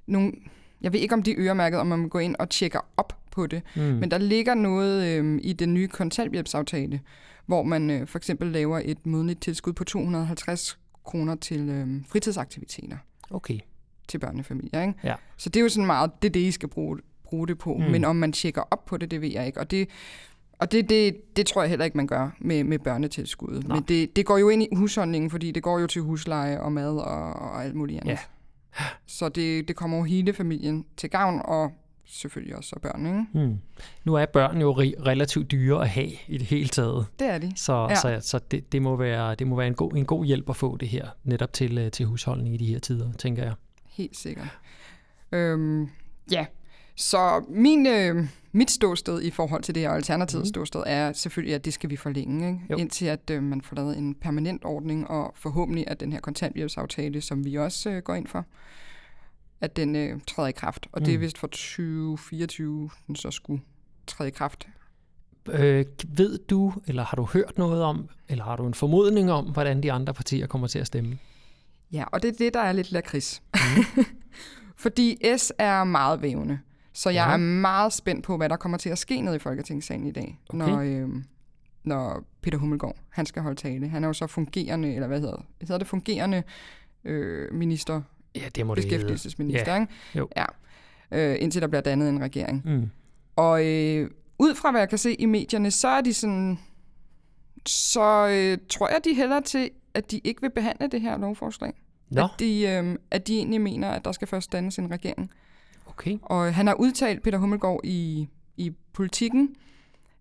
nogle... 0.06 0.32
Jeg 0.80 0.92
ved 0.92 1.00
ikke, 1.00 1.14
om 1.14 1.22
de 1.22 1.30
er 1.30 1.34
øremærket, 1.38 1.80
om 1.80 1.86
man 1.86 1.98
må 1.98 2.08
gå 2.08 2.18
ind 2.18 2.36
og 2.38 2.50
tjekker 2.50 2.80
op 2.96 3.12
på 3.30 3.46
det. 3.46 3.62
Mm. 3.76 3.82
Men 3.82 4.10
der 4.10 4.18
ligger 4.18 4.54
noget 4.54 5.06
øh, 5.06 5.38
i 5.42 5.52
den 5.52 5.74
nye 5.74 5.88
kontanthjælpsaftale, 5.88 7.00
hvor 7.46 7.62
man 7.62 7.90
øh, 7.90 8.06
for 8.06 8.18
eksempel 8.18 8.48
laver 8.48 8.80
et 8.84 9.06
månedligt 9.06 9.42
tilskud 9.42 9.72
på 9.72 9.84
250 9.84 10.78
kroner 11.04 11.34
til 11.34 11.68
øh, 11.68 11.88
fritidsaktiviteter 12.08 12.96
Okay. 13.30 13.58
Til 14.08 14.18
børnefamilier. 14.18 14.80
Ikke? 14.82 14.94
Ja. 15.04 15.14
Så 15.36 15.48
det 15.48 15.60
er 15.60 15.62
jo 15.62 15.68
sådan 15.68 15.86
meget, 15.86 16.10
det 16.22 16.28
er 16.28 16.32
det, 16.32 16.40
I 16.40 16.50
skal 16.50 16.68
bruge, 16.68 16.98
bruge 17.24 17.48
det 17.48 17.58
på. 17.58 17.74
Mm. 17.74 17.84
Men 17.90 18.04
om 18.04 18.16
man 18.16 18.32
tjekker 18.32 18.62
op 18.70 18.84
på 18.84 18.96
det, 18.96 19.10
det 19.10 19.20
ved 19.20 19.28
jeg 19.32 19.46
ikke. 19.46 19.60
Og 19.60 19.70
det, 19.70 19.88
og 20.58 20.72
det, 20.72 20.88
det, 20.88 21.16
det 21.36 21.46
tror 21.46 21.62
jeg 21.62 21.68
heller 21.70 21.84
ikke, 21.84 21.96
man 21.96 22.06
gør 22.06 22.30
med, 22.38 22.64
med 22.64 22.78
børnetilskuddet. 22.78 23.68
Nej. 23.68 23.76
Men 23.76 23.84
det, 23.88 24.16
det 24.16 24.26
går 24.26 24.38
jo 24.38 24.48
ind 24.48 24.62
i 24.62 24.68
husholdningen, 24.76 25.30
fordi 25.30 25.50
det 25.50 25.62
går 25.62 25.78
jo 25.78 25.86
til 25.86 26.02
husleje 26.02 26.60
og 26.60 26.72
mad 26.72 26.96
og, 26.96 27.32
og 27.32 27.64
alt 27.64 27.74
muligt 27.74 28.00
andet. 28.00 28.12
Ja. 28.12 28.18
Så 29.06 29.28
det, 29.28 29.68
det 29.68 29.76
kommer 29.76 29.96
jo 29.96 30.02
hele 30.02 30.32
familien 30.32 30.84
til 30.96 31.10
gavn, 31.10 31.40
og 31.44 31.72
selvfølgelig 32.06 32.56
også 32.56 32.68
så 32.68 32.78
børn, 32.82 33.06
ikke? 33.06 33.26
Hmm. 33.46 33.58
Nu 34.04 34.14
er 34.14 34.26
børn 34.26 34.60
jo 34.60 34.72
ri- 34.72 35.02
relativt 35.06 35.50
dyre 35.50 35.82
at 35.82 35.88
have 35.88 36.10
i 36.28 36.38
det 36.38 36.46
hele 36.46 36.68
taget, 36.68 37.06
Det 37.18 37.26
er 37.30 37.38
de. 37.38 37.52
så, 37.56 37.86
ja. 37.90 37.94
Så, 37.94 38.18
så 38.28 38.38
det, 38.50 38.72
det 38.72 38.82
må 38.82 38.96
være, 38.96 39.34
det 39.34 39.46
må 39.46 39.56
være 39.56 39.66
en, 39.66 39.74
god, 39.74 39.92
en 39.92 40.04
god 40.04 40.24
hjælp 40.24 40.50
at 40.50 40.56
få 40.56 40.76
det 40.76 40.88
her, 40.88 41.08
netop 41.24 41.52
til, 41.52 41.78
øh, 41.78 41.90
til 41.90 42.06
husholdning 42.06 42.54
i 42.54 42.58
de 42.58 42.66
her 42.66 42.78
tider, 42.78 43.12
tænker 43.12 43.42
jeg. 43.42 43.54
Helt 43.96 44.16
sikkert. 44.16 44.58
Øhm, 45.32 45.88
ja, 46.30 46.46
så 46.96 47.44
min, 47.48 47.86
øh, 47.86 48.28
mit 48.52 48.70
ståsted 48.70 49.22
i 49.22 49.30
forhold 49.30 49.62
til 49.62 49.74
det 49.74 49.82
her, 49.82 50.18
Mhm. 50.18 50.38
mm. 50.40 50.44
ståsted, 50.46 50.82
er 50.86 51.12
selvfølgelig, 51.12 51.54
at 51.54 51.64
det 51.64 51.72
skal 51.72 51.90
vi 51.90 51.96
forlænge, 51.96 52.46
ikke? 52.48 52.60
Jo. 52.70 52.76
indtil 52.76 53.06
at 53.06 53.30
øh, 53.30 53.42
man 53.42 53.62
får 53.62 53.76
lavet 53.76 53.98
en 53.98 54.14
permanent 54.14 54.64
ordning, 54.64 55.08
og 55.10 55.32
forhåbentlig 55.36 55.84
at 55.88 56.00
den 56.00 56.12
her 56.12 56.20
kontanthjælpsaftale, 56.20 57.20
som 57.20 57.44
vi 57.44 57.54
også 57.54 57.90
øh, 57.90 58.02
går 58.02 58.14
ind 58.14 58.26
for, 58.26 58.44
at 59.60 59.76
den 59.76 59.96
øh, 59.96 60.20
træder 60.26 60.48
i 60.48 60.52
kraft. 60.52 60.86
Og 60.92 60.98
mm. 61.00 61.04
det 61.04 61.14
er 61.14 61.18
Mm. 61.18 61.22
vist 61.22 61.38
for 61.38 61.46
2024, 61.46 62.90
den 63.06 63.16
så 63.16 63.30
skulle 63.30 63.62
træde 64.06 64.28
i 64.28 64.32
kraft. 64.32 64.68
Øh, 65.48 65.84
ved 66.08 66.38
du, 66.38 66.72
eller 66.86 67.04
har 67.04 67.16
du 67.16 67.24
hørt 67.24 67.58
noget 67.58 67.82
om, 67.82 68.08
eller 68.28 68.44
har 68.44 68.56
du 68.56 68.66
en 68.66 68.74
formodning 68.74 69.32
om, 69.32 69.44
hvordan 69.52 69.82
de 69.82 69.92
andre 69.92 70.14
partier 70.14 70.46
kommer 70.46 70.66
til 70.66 70.78
at 70.78 70.86
stemme? 70.86 71.18
Ja, 71.92 72.04
og 72.12 72.22
det 72.22 72.28
er 72.28 72.32
det, 72.38 72.54
der 72.54 72.60
er 72.60 72.72
lidt 72.72 72.92
lakrids. 72.92 73.42
Mhm. 73.54 74.04
Fordi 74.76 75.18
S 75.36 75.52
er 75.58 75.84
meget 75.84 76.22
vævende. 76.22 76.58
Så 76.92 77.10
jeg 77.10 77.26
ja. 77.28 77.32
er 77.32 77.36
meget 77.36 77.92
spændt 77.92 78.24
på, 78.24 78.36
hvad 78.36 78.48
der 78.48 78.56
kommer 78.56 78.78
til 78.78 78.90
at 78.90 78.98
ske 78.98 79.20
ned 79.20 79.34
i 79.34 79.38
Folketingssalen 79.38 80.06
i 80.06 80.12
dag, 80.12 80.38
Okay. 80.48 80.58
når, 80.58 80.80
øh, 80.80 81.08
når 81.84 82.24
Peter 82.42 82.58
Hummelgaard 82.58 82.96
han 83.10 83.26
skal 83.26 83.42
holde 83.42 83.56
tale. 83.60 83.88
Han 83.88 84.04
er 84.04 84.08
jo 84.08 84.12
så 84.12 84.26
fungerende, 84.26 84.94
eller 84.94 85.06
hvad 85.08 85.20
hedder, 85.20 85.44
hedder 85.60 85.78
det, 85.78 85.86
fungerende 85.86 86.42
øh, 87.04 87.54
minister, 87.54 88.02
Ja, 88.34 88.48
det 88.54 88.66
må 88.66 88.74
det 88.74 88.84
beskæftigelsesminister, 88.84 89.74
Ja. 89.74 89.80
ikke? 89.80 89.92
Jo. 90.14 90.28
Ja. 90.36 90.44
Øh, 91.12 91.36
indtil 91.40 91.62
der 91.62 91.68
bliver 91.68 91.80
dannet 91.80 92.08
en 92.08 92.20
regering. 92.22 92.62
Mm. 92.64 92.90
Og 93.36 93.66
øh, 93.66 94.10
ud 94.38 94.54
fra 94.54 94.70
hvad 94.70 94.80
jeg 94.80 94.88
kan 94.88 94.98
se 94.98 95.14
i 95.14 95.26
medierne, 95.26 95.70
så 95.70 95.88
er 95.88 96.00
de 96.00 96.14
sådan, 96.14 96.58
så 97.66 98.28
øh, 98.28 98.58
tror 98.70 98.88
jeg, 98.88 99.00
de 99.04 99.14
hælder 99.14 99.40
til, 99.40 99.70
at 99.96 100.10
de 100.10 100.20
ikke 100.24 100.40
vil 100.40 100.50
behandle 100.50 100.86
det 100.88 101.00
her 101.00 101.18
lovforslag. 101.18 101.72
Nå, 102.10 102.22
At 102.22 102.30
de, 102.38 102.62
øh, 102.62 102.96
at 103.10 103.26
de 103.26 103.36
egentlig 103.36 103.60
mener, 103.60 103.90
at 103.90 104.04
der 104.04 104.12
skal 104.12 104.28
først 104.28 104.52
dannes 104.52 104.78
en 104.78 104.90
regering. 104.90 105.30
okay. 105.86 106.18
Og 106.22 106.54
han 106.54 106.66
har 106.66 106.74
udtalt, 106.74 107.22
Peter 107.22 107.38
Hummelgaard, 107.38 107.80
i, 107.84 108.28
i 108.56 108.72
politikken, 108.92 109.54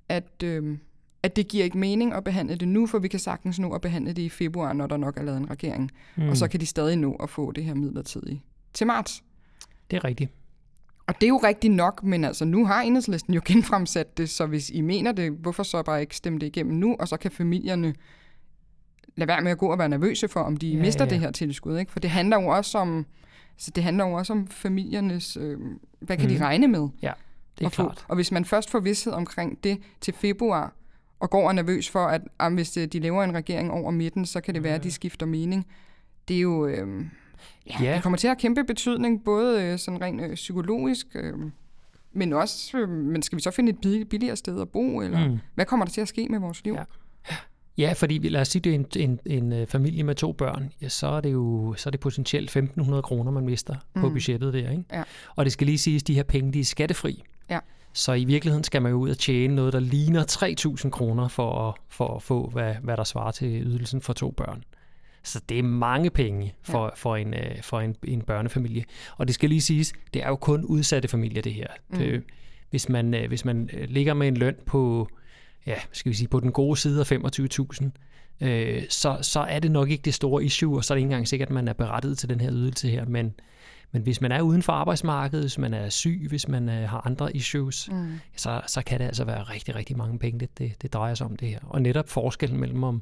at, 0.09 0.43
øh, 0.43 0.77
at 1.23 1.35
det 1.35 1.47
giver 1.47 1.63
ikke 1.63 1.77
mening 1.77 2.13
at 2.13 2.23
behandle 2.23 2.55
det 2.55 2.67
nu, 2.67 2.87
for 2.87 2.99
vi 2.99 3.07
kan 3.07 3.19
sagtens 3.19 3.59
nå 3.59 3.71
at 3.73 3.81
behandle 3.81 4.13
det 4.13 4.21
i 4.21 4.29
februar, 4.29 4.73
når 4.73 4.87
der 4.87 4.97
nok 4.97 5.17
er 5.17 5.23
lavet 5.23 5.37
en 5.37 5.49
regering. 5.49 5.91
Mm. 6.15 6.29
Og 6.29 6.37
så 6.37 6.47
kan 6.47 6.59
de 6.59 6.65
stadig 6.65 6.97
nå 6.97 7.13
at 7.13 7.29
få 7.29 7.51
det 7.51 7.63
her 7.63 7.73
midlertidigt 7.73 8.41
til 8.73 8.87
marts. 8.87 9.23
Det 9.91 9.97
er 9.97 10.03
rigtigt. 10.03 10.31
Og 11.07 11.15
det 11.15 11.23
er 11.23 11.27
jo 11.29 11.37
rigtigt 11.43 11.73
nok, 11.73 12.03
men 12.03 12.23
altså 12.23 12.45
nu 12.45 12.65
har 12.65 12.81
enhedslisten 12.81 13.33
jo 13.33 13.41
genfremsat 13.45 14.17
det, 14.17 14.29
så 14.29 14.45
hvis 14.45 14.69
I 14.69 14.81
mener 14.81 15.11
det, 15.11 15.31
hvorfor 15.31 15.63
så 15.63 15.83
bare 15.83 16.01
ikke 16.01 16.15
stemme 16.15 16.39
det 16.39 16.45
igennem 16.47 16.75
nu, 16.75 16.95
og 16.99 17.07
så 17.07 17.17
kan 17.17 17.31
familierne 17.31 17.93
lade 19.17 19.27
være 19.27 19.41
med 19.41 19.51
at 19.51 19.57
gå 19.57 19.67
og 19.71 19.79
være 19.79 19.89
nervøse 19.89 20.27
for, 20.27 20.39
om 20.39 20.57
de 20.57 20.67
Ja, 20.67 20.75
ja, 20.77 20.81
mister 20.81 21.05
ja. 21.05 21.09
det 21.09 21.19
her 21.19 21.31
tilskud. 21.31 21.77
Ikke? 21.77 21.91
For 21.91 21.99
det 21.99 22.09
handler 22.09 22.41
jo 22.41 22.47
også 22.47 22.77
om, 22.77 23.05
altså 23.55 23.71
det 23.75 23.83
handler 23.83 24.05
jo 24.07 24.13
også 24.13 24.33
om 24.33 24.47
familiernes, 24.47 25.37
øh, 25.41 25.57
hvad 25.99 26.17
kan 26.17 26.25
mm. 26.25 26.31
Mhm. 26.31 26.39
de 26.39 26.45
regne 26.45 26.67
med 26.67 26.79
Det 27.59 27.65
er 27.65 27.69
få? 27.69 27.83
klart. 27.83 28.05
Og 28.07 28.15
hvis 28.15 28.31
man 28.31 28.45
først 28.45 28.69
får 28.69 28.79
vidsthed 28.79 29.13
omkring 29.13 29.63
det 29.63 29.77
til 30.01 30.13
februar, 30.13 30.73
og 31.19 31.29
går 31.29 31.43
og 31.43 31.47
er 31.47 31.51
nervøs 31.53 31.89
for, 31.89 32.05
at 32.05 32.21
ah, 32.39 32.53
hvis 32.53 32.77
øh, 32.77 32.87
de 32.87 32.99
laver 32.99 33.23
en 33.23 33.33
regering 33.33 33.71
over 33.71 33.91
midten, 33.91 34.25
så 34.25 34.41
kan 34.41 34.55
det 34.55 34.63
være, 34.63 34.75
at 34.75 34.83
de 34.83 34.91
skifter 34.91 35.25
mening. 35.25 35.65
Det 36.27 36.37
er 36.37 36.41
jo... 36.41 36.65
Øh, 36.67 37.05
ja, 37.69 37.83
Ja. 37.83 37.93
det 37.95 38.03
kommer 38.03 38.17
til 38.17 38.27
at 38.27 38.29
have 38.29 38.39
kæmpe 38.39 38.63
betydning, 38.63 39.23
både 39.23 39.63
øh, 39.63 39.79
sådan 39.79 40.01
rent 40.01 40.21
øh, 40.21 40.35
psykologisk, 40.35 41.07
øh, 41.15 41.33
men 42.13 42.33
også, 42.33 42.77
øh, 42.77 42.89
men 42.89 43.21
skal 43.21 43.35
vi 43.35 43.41
så 43.41 43.51
finde 43.51 43.69
et 43.69 43.77
billig- 43.85 44.09
billigere 44.09 44.35
sted 44.35 44.61
at 44.61 44.69
bo, 44.69 45.01
eller 45.01 45.27
mm. 45.29 45.37
hvad 45.55 45.65
kommer 45.65 45.85
der 45.85 45.91
til 45.93 46.01
at 46.01 46.07
ske 46.07 46.27
med 46.29 46.39
vores 46.39 46.63
liv? 46.63 46.73
Ja. 46.73 46.83
Ja, 47.77 47.93
fordi 47.93 48.29
lad 48.29 48.41
os 48.41 48.47
sige, 48.47 48.61
det 48.61 48.69
er 48.69 48.75
en, 48.75 48.85
en, 48.95 49.19
en 49.25 49.53
øh, 49.53 49.67
familie 49.67 50.03
med 50.03 50.15
to 50.15 50.31
børn, 50.31 50.71
ja, 50.81 50.89
så 50.89 51.07
er 51.07 51.21
det 51.21 51.33
jo 51.33 51.73
så 51.77 51.89
er 51.89 51.91
det 51.91 51.99
potentielt 51.99 52.57
1.500 52.57 53.01
kroner, 53.01 53.31
man 53.31 53.45
mister 53.45 53.75
mm. 53.95 54.01
på 54.01 54.09
budgettet 54.09 54.53
der. 54.53 54.71
Ikke? 54.71 54.83
Ja. 54.93 55.03
Og 55.35 55.45
det 55.45 55.53
skal 55.53 55.67
lige 55.67 55.77
siges, 55.77 56.03
at 56.03 56.07
de 56.07 56.13
her 56.13 56.23
penge, 56.23 56.53
de 56.53 56.59
er 56.59 56.63
skattefri. 56.63 57.23
Ja. 57.49 57.59
Så 57.93 58.13
i 58.13 58.25
virkeligheden 58.25 58.63
skal 58.63 58.81
man 58.81 58.91
jo 58.91 58.97
ud 58.97 59.09
og 59.09 59.17
tjene 59.17 59.55
noget, 59.55 59.73
der 59.73 59.79
ligner 59.79 60.23
3.000 60.83 60.89
kroner 60.89 61.27
for 61.27 61.69
at, 61.69 61.75
for 61.89 62.15
at 62.15 62.23
få, 62.23 62.49
hvad, 62.49 62.75
hvad 62.83 62.97
der 62.97 63.03
svarer 63.03 63.31
til 63.31 63.61
ydelsen 63.61 64.01
for 64.01 64.13
to 64.13 64.31
børn. 64.31 64.63
Så 65.23 65.41
det 65.49 65.59
er 65.59 65.63
mange 65.63 66.09
penge 66.09 66.53
for, 66.63 66.83
ja. 66.83 66.89
for, 66.95 67.15
en, 67.15 67.33
øh, 67.33 67.61
for 67.61 67.79
en, 67.79 67.95
en 68.03 68.21
børnefamilie. 68.21 68.83
Og 69.17 69.27
det 69.27 69.35
skal 69.35 69.49
lige 69.49 69.61
siges, 69.61 69.93
det 70.13 70.23
er 70.23 70.27
jo 70.27 70.35
kun 70.35 70.65
udsatte 70.65 71.07
familier, 71.07 71.41
det 71.41 71.53
her. 71.53 71.67
Mm. 71.89 71.97
Det, 71.97 72.23
hvis, 72.69 72.89
man, 72.89 73.13
øh, 73.13 73.27
hvis 73.27 73.45
man 73.45 73.69
ligger 73.87 74.13
med 74.13 74.27
en 74.27 74.37
løn 74.37 74.55
på, 74.65 75.09
ja, 75.67 75.75
skal 75.91 76.09
vi 76.09 76.15
sige, 76.15 76.27
på 76.27 76.39
den 76.39 76.51
gode 76.51 76.77
side 76.77 76.99
af 76.99 77.11
25.000, 77.11 77.89
øh, 78.47 78.83
så, 78.89 79.17
så 79.21 79.39
er 79.39 79.59
det 79.59 79.71
nok 79.71 79.89
ikke 79.89 80.01
det 80.01 80.13
store 80.13 80.43
issue, 80.43 80.77
og 80.77 80.83
så 80.83 80.93
er 80.93 80.95
det 80.95 80.99
ikke 80.99 81.05
engang 81.05 81.27
sikkert, 81.27 81.47
at 81.49 81.53
man 81.53 81.67
er 81.67 81.73
berettiget 81.73 82.17
til 82.17 82.29
den 82.29 82.41
her 82.41 82.49
ydelse 82.53 82.89
her. 82.89 83.05
Men, 83.05 83.33
Men 83.91 84.01
hvis 84.01 84.21
man 84.21 84.31
er 84.31 84.41
uden 84.41 84.61
for 84.61 84.73
arbejdsmarkedet, 84.73 85.43
hvis 85.43 85.57
man 85.57 85.73
er 85.73 85.89
syg, 85.89 86.25
hvis 86.29 86.47
man 86.47 86.69
øh, 86.69 86.89
har 86.89 87.01
andre 87.05 87.35
issues, 87.35 87.89
Mm. 87.91 88.07
så, 88.35 88.61
så 88.67 88.81
kan 88.85 88.99
det 88.99 89.05
altså 89.05 89.23
være 89.23 89.43
rigtig, 89.43 89.75
rigtig 89.75 89.97
mange 89.97 90.19
penge, 90.19 90.39
det, 90.39 90.57
det, 90.57 90.81
det 90.81 90.93
drejer 90.93 91.15
sig 91.15 91.27
om 91.27 91.35
det 91.35 91.47
her. 91.47 91.59
Og 91.63 91.81
netop 91.81 92.09
forskellen 92.09 92.59
mellem, 92.59 92.83
om, 92.83 93.01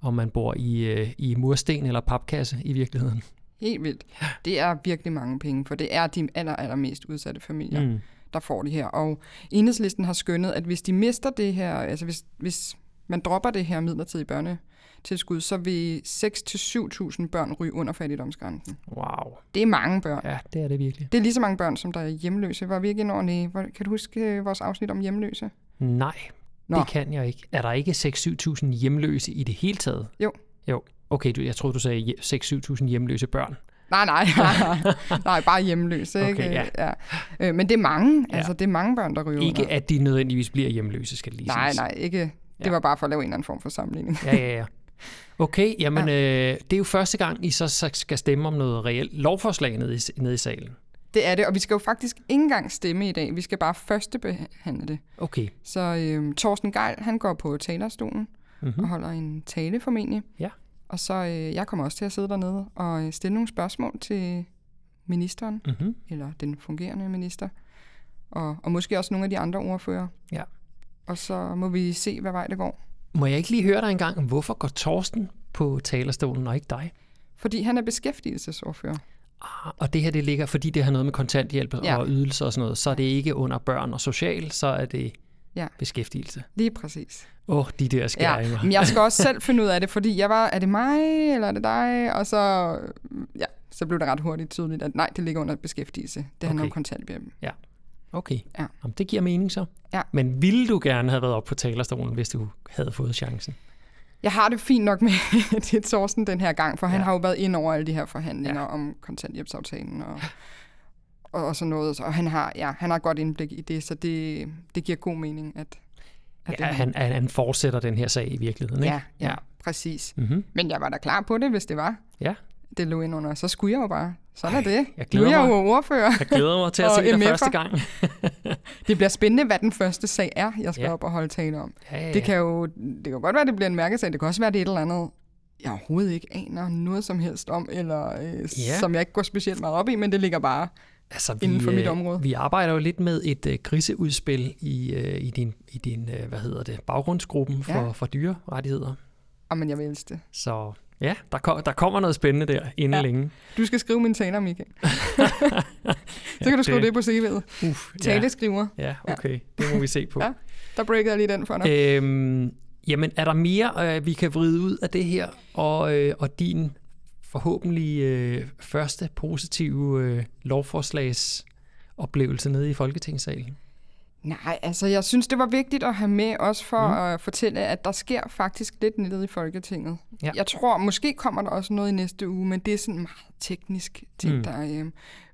om 0.00 0.14
man 0.14 0.30
bor 0.30 0.54
i, 0.56 0.84
øh, 0.84 1.12
i 1.18 1.34
mursten 1.34 1.86
eller 1.86 2.00
papkasse 2.00 2.56
i 2.64 2.72
virkeligheden. 2.72 3.22
Helt 3.60 3.82
vildt. 3.82 4.04
Det 4.44 4.60
er 4.60 4.76
virkelig 4.84 5.12
mange 5.12 5.38
penge, 5.38 5.64
for 5.64 5.74
det 5.74 5.94
er 5.94 6.06
de 6.06 6.28
aller, 6.34 6.56
aller 6.56 6.76
mest 6.76 7.04
udsatte 7.04 7.40
familier, 7.40 7.82
mm. 7.82 8.00
Der 8.36 8.40
får 8.40 8.62
det 8.62 8.72
her. 8.72 8.86
Og 8.86 9.18
enhedslisten 9.50 10.04
har 10.04 10.12
skønnet, 10.12 10.52
at 10.52 10.62
hvis 10.64 10.82
de 10.82 10.92
mister 10.92 11.30
det 11.30 11.54
her, 11.54 11.74
altså 11.74 12.04
hvis, 12.04 12.24
hvis 12.36 12.76
man 13.06 13.20
dropper 13.20 13.50
det 13.50 13.64
her 13.66 13.80
midlertidige 13.80 14.26
børnetilskud, 14.26 15.40
så 15.40 15.56
vil 15.56 16.02
6-7.000 16.06 17.28
børn 17.28 17.52
ryge 17.52 17.74
under 17.74 17.92
fattigdomsgrænsen. 17.92 18.76
Wow. 18.96 19.32
Det 19.54 19.62
er 19.62 19.66
mange 19.66 20.00
børn. 20.00 20.20
Ja, 20.24 20.38
det 20.52 20.62
er 20.62 20.68
det 20.68 20.78
virkelig. 20.78 21.08
Det 21.12 21.18
er 21.18 21.22
lige 21.22 21.34
så 21.34 21.40
mange 21.40 21.56
børn, 21.56 21.76
som 21.76 21.92
der 21.92 22.00
er 22.00 22.08
hjemløse. 22.08 22.68
Var 22.68 22.78
vi 22.78 22.88
ikke? 22.88 23.04
Hvor- 23.04 23.62
Kan 23.74 23.84
du 23.84 23.90
huske 23.90 24.20
øh, 24.20 24.44
vores 24.44 24.60
afsnit 24.60 24.90
om 24.90 25.00
hjemløse? 25.00 25.50
Nej, 25.78 26.16
Nå. 26.68 26.78
det 26.78 26.86
kan 26.88 27.12
jeg 27.12 27.26
ikke. 27.26 27.42
Er 27.52 27.62
der 27.62 27.72
ikke 27.72 27.90
6-7.000 27.90 28.66
hjemløse 28.72 29.32
i 29.32 29.42
det 29.44 29.54
hele 29.54 29.76
taget? 29.76 30.06
Jo. 30.20 30.32
Jo. 30.68 30.82
Okay, 31.10 31.32
du, 31.36 31.40
jeg 31.42 31.56
troede, 31.56 31.74
du 31.74 31.78
sagde 31.78 32.00
hje- 32.00 32.36
6-7.000 32.74 32.86
hjemløse 32.86 33.26
børn. 33.26 33.56
Nej, 33.90 34.04
nej, 34.06 34.24
nej, 35.24 35.40
bare 35.40 35.62
hjemløse. 35.62 36.20
ikke? 36.28 36.32
Okay, 36.44 36.52
ja. 36.52 36.64
ja. 36.78 36.90
Øh, 37.40 37.54
men 37.54 37.68
det 37.68 37.74
er 37.74 37.78
mange, 37.78 38.26
Ja. 38.32 38.36
altså 38.36 38.52
det 38.52 38.62
er 38.62 38.66
mange 38.68 38.96
børn, 38.96 39.14
der 39.14 39.22
ryger 39.22 39.40
Ikke 39.40 39.62
under. 39.62 39.76
at 39.76 39.88
de 39.88 39.98
nødvendigvis 39.98 40.50
bliver 40.50 40.68
hjemløse, 40.68 41.16
skal 41.16 41.32
det 41.32 41.38
lige 41.40 41.48
Nej, 41.48 41.68
siges. 41.70 41.76
nej, 41.76 41.94
ikke. 41.96 42.20
Det 42.58 42.66
Ja. 42.66 42.70
var 42.70 42.80
bare 42.80 42.96
for 42.96 43.06
at 43.06 43.10
lave 43.10 43.20
en 43.20 43.24
eller 43.24 43.34
anden 43.34 43.44
form 43.44 43.60
for 43.60 43.68
sammenligning. 43.68 44.18
Ja, 44.24 44.36
ja, 44.36 44.56
ja. 44.56 44.64
Okay, 45.38 45.74
jamen 45.78 46.08
ja. 46.08 46.50
øh, 46.52 46.58
det 46.70 46.72
er 46.72 46.78
jo 46.78 46.84
første 46.84 47.18
gang, 47.18 47.44
I 47.44 47.50
så 47.50 47.88
skal 47.92 48.18
stemme 48.18 48.48
om 48.48 48.54
noget 48.54 48.84
reelt 48.84 49.12
lovforslag 49.14 49.78
nede 49.78 49.94
i, 49.96 49.98
nede 50.16 50.34
i 50.34 50.36
salen. 50.36 50.68
Det 51.14 51.26
er 51.26 51.34
det, 51.34 51.46
og 51.46 51.54
vi 51.54 51.58
skal 51.58 51.74
jo 51.74 51.78
faktisk 51.78 52.16
ikke 52.16 52.42
engang 52.42 52.72
stemme 52.72 53.08
i 53.08 53.12
dag. 53.12 53.36
Vi 53.36 53.40
skal 53.40 53.58
bare 53.58 53.74
første 53.74 54.18
behandle 54.18 54.86
det. 54.88 54.98
Okay. 55.18 55.48
Så 55.64 55.80
øhm, 55.80 56.34
Torsten 56.34 56.72
Geil, 56.72 56.94
han 56.98 57.18
går 57.18 57.34
på 57.34 57.56
talerstolen 57.56 58.28
Mm-hmm. 58.60 58.82
og 58.82 58.88
holder 58.88 59.08
en 59.08 59.42
tale 59.46 59.80
formentlig. 59.80 60.22
Ja. 60.38 60.48
Og 60.88 60.98
så 61.00 61.14
øh, 61.14 61.54
jeg 61.54 61.66
kommer 61.66 61.84
også 61.84 61.98
til 61.98 62.04
at 62.04 62.12
sidde 62.12 62.28
dernede 62.28 62.66
og 62.74 63.02
øh, 63.04 63.12
stille 63.12 63.34
nogle 63.34 63.48
spørgsmål 63.48 63.98
til 64.00 64.44
ministeren, 65.06 65.62
Mm-hmm. 65.66 65.96
eller 66.08 66.32
den 66.40 66.56
fungerende 66.56 67.08
minister, 67.08 67.48
og, 68.30 68.56
og 68.62 68.72
måske 68.72 68.98
også 68.98 69.14
nogle 69.14 69.24
af 69.24 69.30
de 69.30 69.38
andre 69.38 69.58
ordfører. 69.60 70.06
Ja. 70.32 70.42
Og 71.06 71.18
så 71.18 71.54
må 71.54 71.68
vi 71.68 71.92
se, 71.92 72.20
hvad 72.20 72.32
vej 72.32 72.46
det 72.46 72.58
går. 72.58 72.80
Må 73.12 73.26
jeg 73.26 73.36
ikke 73.38 73.50
lige 73.50 73.62
høre 73.62 73.80
dig 73.80 73.90
engang, 73.90 74.22
hvorfor 74.26 74.54
går 74.54 74.68
Torsten 74.68 75.30
på 75.52 75.80
talerstolen 75.84 76.46
og 76.46 76.54
ikke 76.54 76.66
dig? 76.70 76.92
Fordi 77.36 77.62
han 77.62 77.78
er 77.78 77.82
beskæftigelsesordfører. 77.82 78.96
Ah, 79.42 79.72
og 79.76 79.92
det 79.92 80.02
her, 80.02 80.10
det 80.10 80.24
ligger, 80.24 80.46
fordi 80.46 80.70
det 80.70 80.84
har 80.84 80.90
noget 80.90 81.04
med 81.06 81.12
kontanthjælp 81.12 81.74
Ja. 81.84 81.96
og 81.96 82.06
ydelser 82.08 82.46
og 82.46 82.52
sådan 82.52 82.62
noget, 82.62 82.78
så 82.78 82.90
er 82.90 82.94
det 82.94 83.02
ikke 83.04 83.34
under 83.34 83.58
børn 83.58 83.92
og 83.92 84.00
social, 84.00 84.50
så 84.50 84.66
er 84.66 84.84
det 84.84 85.12
Ja. 85.56 85.66
beskæftigelse. 85.78 86.42
Lige 86.54 86.70
præcis. 86.70 87.28
Åh, 87.48 87.56
oh, 87.58 87.66
de 87.78 87.88
der 87.88 87.98
Ja, 87.98 88.08
skæringer. 88.08 88.62
men 88.62 88.72
jeg 88.72 88.86
skal 88.86 89.00
også 89.00 89.22
selv 89.22 89.40
finde 89.46 89.62
ud 89.62 89.68
af 89.68 89.80
det, 89.80 89.90
fordi 89.90 90.18
jeg 90.18 90.28
var, 90.30 90.46
er 90.46 90.58
det 90.58 90.68
mig, 90.68 91.00
eller 91.34 91.48
er 91.48 91.52
det 91.52 91.64
dig? 91.64 92.14
Og 92.14 92.26
så, 92.26 92.36
ja, 93.38 93.44
så 93.70 93.86
blev 93.86 93.98
det 94.00 94.08
ret 94.08 94.20
hurtigt 94.20 94.50
tydeligt, 94.50 94.82
at 94.82 94.94
nej, 94.94 95.10
det 95.16 95.24
ligger 95.24 95.40
under 95.40 95.54
beskæftigelse. 95.56 96.26
Det 96.40 96.46
handler 96.46 96.62
Okay. 96.62 96.68
om 96.70 96.72
kontanthjælp. 96.72 97.24
Okay, 98.12 98.38
Ja. 98.58 98.66
Jamen, 98.84 98.94
det 98.98 99.06
giver 99.06 99.22
mening 99.22 99.52
så. 99.52 99.64
Ja. 99.94 100.02
Men 100.12 100.42
ville 100.42 100.68
du 100.68 100.80
gerne 100.82 101.10
have 101.10 101.22
været 101.22 101.34
op 101.34 101.44
på 101.44 101.54
talerstolen, 101.54 102.14
hvis 102.14 102.28
du 102.28 102.48
havde 102.70 102.92
fået 102.92 103.14
chancen? 103.16 103.54
Jeg 104.22 104.32
har 104.32 104.48
det 104.48 104.60
fint 104.60 104.84
nok 104.84 105.02
med 105.02 105.12
det 105.70 105.84
Torsten 105.84 106.26
den 106.26 106.40
her 106.40 106.52
gang, 106.52 106.78
for 106.78 106.86
han 106.86 107.00
Ja. 107.00 107.04
har 107.04 107.12
jo 107.12 107.18
været 107.18 107.36
ind 107.36 107.56
over 107.56 107.72
alle 107.74 107.86
de 107.86 107.92
her 107.92 108.06
forhandlinger 108.06 108.60
Ja. 108.60 108.66
ja. 108.66 108.72
om 108.72 108.94
kontanthjælpsaftalen 109.00 110.02
og, 110.02 110.20
og, 111.32 111.46
og 111.46 111.56
sådan 111.56 111.70
noget. 111.70 112.00
Og 112.00 112.14
han 112.14 112.26
har, 112.26 112.52
ja, 112.56 112.72
han 112.78 112.90
har 112.90 112.98
godt 112.98 113.18
indblik 113.18 113.52
i 113.52 113.60
det, 113.60 113.82
så 113.82 113.94
det, 113.94 114.48
det 114.74 114.84
giver 114.84 114.96
god 114.96 115.16
mening, 115.16 115.52
at, 115.56 115.66
at 116.46 116.60
Ja, 116.60 116.66
det, 116.66 116.74
han, 116.74 116.92
han, 116.96 117.12
han 117.12 117.28
fortsætter 117.28 117.80
den 117.80 117.98
her 117.98 118.08
sag 118.08 118.32
i 118.32 118.36
virkeligheden, 118.36 118.84
ikke? 118.84 118.94
ja, 119.20 119.28
ja, 119.28 119.34
præcis. 119.64 120.14
Mm-hmm. 120.16 120.44
Men 120.52 120.70
jeg 120.70 120.80
var 120.80 120.88
da 120.88 120.98
klar 120.98 121.20
på 121.20 121.38
det, 121.38 121.50
hvis 121.50 121.66
det 121.66 121.76
var. 121.76 121.96
Ja. 122.20 122.34
Det 122.76 122.86
lå 122.86 123.00
ind 123.00 123.14
under. 123.14 123.34
Så 123.34 123.48
skulle 123.48 123.72
jeg 123.72 123.80
jo 123.82 123.86
bare. 123.86 124.14
Sådan 124.34 124.56
er 124.56 124.60
det. 124.60 124.74
jeg 124.76 124.84
Nu 124.98 125.04
glæder 125.10 125.26
er 125.26 125.40
jeg 125.40 125.48
jo 125.48 125.54
ordfører. 125.54 126.10
Jeg 126.18 126.26
glæder 126.26 126.58
mig 126.58 126.72
til 126.72 126.82
at 126.82 126.90
se 126.96 127.02
dig 127.02 127.14
MF'er. 127.14 127.28
første 127.28 127.50
gang. 127.50 127.72
Det 128.88 128.96
bliver 128.96 129.08
spændende, 129.08 129.44
hvad 129.44 129.58
den 129.58 129.72
første 129.72 130.06
sag 130.06 130.32
er, 130.36 130.52
jeg 130.60 130.74
skal 130.74 130.82
Ja. 130.82 130.88
ja. 130.88 130.92
op 130.92 131.04
og 131.04 131.10
holde 131.10 131.28
tale 131.28 131.60
om. 131.60 131.72
Ja, 131.92 132.06
ja, 132.06 132.12
Det 132.12 132.22
kan 132.22 132.36
jo 132.36 132.66
det 132.66 133.04
kan 133.04 133.20
godt 133.20 133.36
være, 133.36 133.44
det 133.44 133.56
bliver 133.56 133.66
en 133.66 133.74
mærkesag. 133.74 134.12
Det 134.12 134.20
kan 134.20 134.28
også 134.28 134.40
være, 134.40 134.50
det 134.50 134.58
er 134.58 134.62
et 134.62 134.68
eller 134.68 134.80
andet, 134.80 135.10
jeg 135.64 135.70
overhovedet 135.72 136.12
ikke 136.12 136.26
aner 136.30 136.68
noget 136.68 137.04
som 137.04 137.18
helst 137.18 137.50
om, 137.50 137.68
eller 137.72 138.12
øh, 138.20 138.22
Ja. 138.34 138.38
ja. 138.66 138.78
som 138.80 138.92
jeg 138.92 139.00
ikke 139.00 139.12
går 139.12 139.22
specielt 139.22 139.60
meget 139.60 139.74
op 139.76 139.88
i, 139.88 139.94
men 139.96 140.12
det 140.12 140.20
ligger 140.20 140.38
bare. 140.38 140.68
Altså, 141.10 141.34
vi, 141.34 141.46
inden 141.46 141.60
for 141.60 141.70
mit 141.70 141.84
øh, 141.84 141.90
område. 141.90 142.22
Vi 142.22 142.32
arbejder 142.32 142.72
jo 142.72 142.78
lidt 142.78 143.00
med 143.00 143.20
et 143.24 143.46
øh, 143.46 143.58
griseudspil 143.62 144.54
i, 144.60 144.92
øh, 144.92 145.20
i 145.22 145.30
din, 145.30 145.54
i 145.72 145.78
din 145.78 146.08
øh, 146.20 146.28
hvad 146.28 146.38
hedder 146.38 146.62
det, 146.62 146.80
baggrundsgruppen 146.86 147.62
for, 147.64 147.72
Ja. 147.72 147.88
for 147.90 148.06
dyrerettigheder. 148.06 148.94
Ah, 149.50 149.58
men 149.58 149.68
jeg 149.70 149.78
vil 149.78 149.86
elske 149.86 150.08
det. 150.08 150.20
Så 150.32 150.72
ja, 151.00 151.14
der, 151.32 151.38
kom, 151.38 151.62
der 151.62 151.72
kommer 151.72 152.00
noget 152.00 152.14
spændende 152.14 152.46
der 152.52 152.60
inden 152.76 152.90
ja. 152.92 152.96
Ja. 152.96 153.02
længe. 153.02 153.30
Du 153.56 153.66
skal 153.66 153.78
skrive 153.78 154.00
mine 154.00 154.14
taler, 154.14 154.40
Michael. 154.40 154.68
Så 156.42 156.48
kan 156.48 156.56
du 156.56 156.62
skrive 156.62 156.80
det 156.80 156.94
på 156.94 156.98
CV'et. 157.00 157.40
Ja, 157.62 157.72
Taleskriver. 158.02 158.66
ja, 158.78 158.94
okay. 159.04 159.38
Det 159.58 159.66
må 159.74 159.80
vi 159.80 159.86
se 159.86 160.06
på. 160.06 160.20
Ja. 160.24 160.32
Der 160.76 160.84
breaker 160.84 161.10
jeg 161.10 161.18
lige 161.18 161.28
den 161.28 161.46
for 161.46 161.58
dig. 161.58 161.70
Øhm, 161.70 162.52
jamen, 162.88 163.10
er 163.16 163.24
der 163.24 163.32
mere, 163.32 163.96
øh, 163.96 164.06
vi 164.06 164.12
kan 164.12 164.34
vride 164.34 164.60
ud 164.60 164.76
af 164.82 164.90
det 164.90 165.04
her, 165.04 165.28
og, 165.54 165.94
øh, 165.94 166.14
og 166.18 166.38
din 166.38 166.70
forhåbentlig 167.30 168.00
øh, 168.02 168.46
første 168.60 169.08
positive 169.14 170.02
øh, 170.02 170.24
lovforslagsoplevelse 170.42 172.50
nede 172.50 172.70
i 172.70 172.74
Folketingssalen? 172.74 173.56
Nej, 174.22 174.58
altså 174.62 174.86
jeg 174.86 175.04
synes, 175.04 175.26
det 175.26 175.38
var 175.38 175.46
vigtigt 175.46 175.82
at 175.84 175.94
have 175.94 176.08
med, 176.08 176.36
også 176.40 176.64
for 176.64 176.88
Mm. 176.88 176.94
at 177.14 177.20
fortælle, 177.20 177.60
at 177.60 177.84
der 177.84 177.92
sker 177.92 178.20
faktisk 178.28 178.74
lidt 178.82 178.98
nede 178.98 179.24
i 179.24 179.26
Folketinget. 179.26 179.98
Ja. 180.22 180.30
Jeg 180.34 180.46
tror, 180.46 180.78
måske 180.78 181.14
kommer 181.14 181.42
der 181.42 181.48
også 181.50 181.72
noget 181.72 181.88
i 181.88 181.92
næste 181.92 182.28
uge, 182.28 182.46
men 182.46 182.60
det 182.60 182.74
er 182.74 182.78
sådan 182.78 182.94
meget 182.94 183.16
teknisk 183.40 184.04
ting, 184.18 184.36
Mm. 184.36 184.42
der 184.42 184.60
øh, 184.62 184.84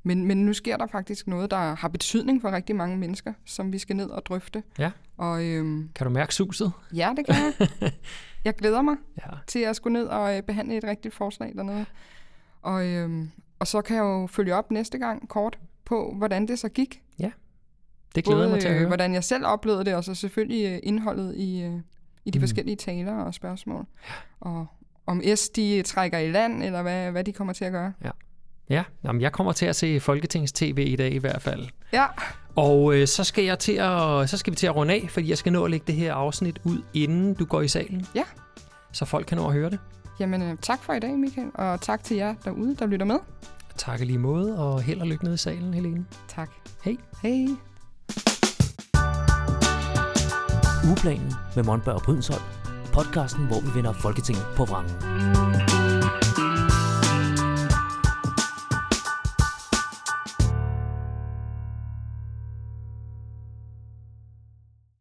men, 0.03 0.27
men 0.27 0.47
nu 0.47 0.53
sker 0.53 0.77
der 0.77 0.87
faktisk 0.87 1.27
noget, 1.27 1.51
der 1.51 1.75
har 1.75 1.89
betydning 1.89 2.41
for 2.43 2.51
rigtig 2.53 2.77
mange 2.77 2.97
mennesker, 2.97 3.33
som 3.45 3.73
vi 3.73 3.79
skal 3.79 3.97
ned 3.97 4.11
og 4.11 4.27
drøfte. 4.27 4.63
Ja. 4.79 4.91
Og 5.17 5.45
øh, 5.45 5.65
Kan 5.95 6.07
du 6.07 6.11
mærke 6.11 6.35
suset? 6.35 6.73
ja, 6.95 7.13
det 7.17 7.27
kan 7.27 7.35
jeg. 7.35 7.53
Jeg 8.45 8.55
glæder 8.55 8.83
mig 8.83 8.97
Ja. 9.19 9.31
til 9.47 9.59
at 9.59 9.77
skulle 9.77 9.93
ned 9.93 10.07
og 10.07 10.37
øh, 10.37 10.43
behandle 10.43 10.77
et 10.77 10.85
rigtigt 10.85 11.15
forslag 11.15 11.53
dernede. 11.57 11.87
Og, 12.63 12.87
øh, 12.87 13.25
og 13.59 13.67
så 13.67 13.81
kan 13.83 13.97
jeg 13.97 14.03
jo 14.03 14.27
følge 14.27 14.55
op 14.55 14.71
næste 14.71 14.99
gang 14.99 15.29
kort 15.29 15.59
på, 15.85 16.15
hvordan 16.19 16.49
det 16.49 16.59
så 16.59 16.69
gik. 16.69 17.03
Det 18.15 18.25
glæder 18.25 18.41
jeg 18.43 18.51
mig 18.51 18.61
til 18.61 18.69
at 18.69 18.73
øh, 18.75 18.79
høre. 18.79 18.87
hvordan 18.87 19.15
jeg 19.15 19.25
selv 19.25 19.47
oplevede 19.47 19.85
det, 19.85 19.95
og 19.95 20.05
så 20.05 20.15
selvfølgelig 20.15 20.73
øh, 20.73 20.79
indholdet 20.83 21.35
i, 21.37 21.65
i 22.25 22.31
de 22.31 22.39
Mm. 22.39 22.43
forskellige 22.43 22.77
taler 22.77 23.13
og 23.15 23.35
spørgsmål. 23.35 23.87
Og 24.41 24.67
om 25.07 25.23
S, 25.37 25.49
de 25.49 25.83
trækker 25.83 26.19
i 26.19 26.31
land, 26.31 26.63
eller 26.63 26.83
hvad, 26.83 27.11
hvad 27.11 27.25
de 27.25 27.33
kommer 27.33 27.53
til 27.53 27.65
at 27.65 27.73
gøre. 27.73 27.93
Ja, 28.69 28.85
jamen, 29.05 29.23
jeg 29.23 29.33
kommer 29.33 29.53
til 29.53 29.67
at 29.67 29.77
se 29.77 30.01
Folketings 30.01 30.53
TV 30.53 30.85
i 30.89 30.97
dag 30.97 31.13
i 31.13 31.19
hvert 31.19 31.43
fald. 31.43 31.69
Ja, 31.93 32.07
Og 32.57 32.95
øh, 32.95 33.07
så, 33.09 33.25
skal 33.25 33.45
jeg 33.45 33.59
til 33.59 33.73
at, 33.73 34.31
så 34.31 34.37
skal 34.37 34.51
vi 34.51 34.57
til 34.57 34.67
at 34.67 34.77
runde 34.77 34.95
af, 34.95 35.07
fordi 35.11 35.29
jeg 35.31 35.39
skal 35.39 35.53
nå 35.53 35.65
at 35.65 35.71
lægge 35.71 35.85
det 35.87 35.95
her 35.95 36.15
afsnit 36.15 36.61
ud, 36.65 36.83
inden 36.95 37.35
du 37.35 37.45
går 37.45 37.61
i 37.61 37.69
salen. 37.69 38.07
Ja. 38.15 38.23
Så 38.93 39.05
folk 39.05 39.27
kan 39.27 39.39
nå 39.39 39.47
at 39.47 39.53
høre 39.53 39.71
det. 39.71 39.79
jamen 40.21 40.43
øh, 40.43 40.57
tak 40.63 40.83
for 40.83 40.93
i 40.93 41.01
dag, 41.01 41.11
Michael, 41.19 41.49
og 41.55 41.81
tak 41.81 42.05
til 42.05 42.17
jer 42.17 42.35
derude, 42.45 42.77
der 42.77 42.87
lytter 42.87 43.07
med. 43.07 43.17
Tak 43.77 44.01
i 44.01 44.05
lige 44.05 44.19
måde, 44.19 44.59
og 44.59 44.83
held 44.83 45.01
og 45.01 45.07
lykke 45.07 45.25
nede 45.25 45.35
i 45.35 45.39
salen, 45.39 45.75
Helene. 45.75 46.05
Tak. 46.29 46.51
Hej. 46.85 46.97
Hej. 47.23 47.47
Ugeplanen 50.89 51.33
med 51.57 51.65
Monberg 51.65 51.95
og 51.95 52.03
Brydensholt. 52.03 52.43
Podcasten, 52.93 53.47
hvor 53.47 53.61
vi 53.61 53.69
vender 53.75 53.93
Folketinget 53.93 54.45
på 54.57 54.65
vrangen. 54.65 55.72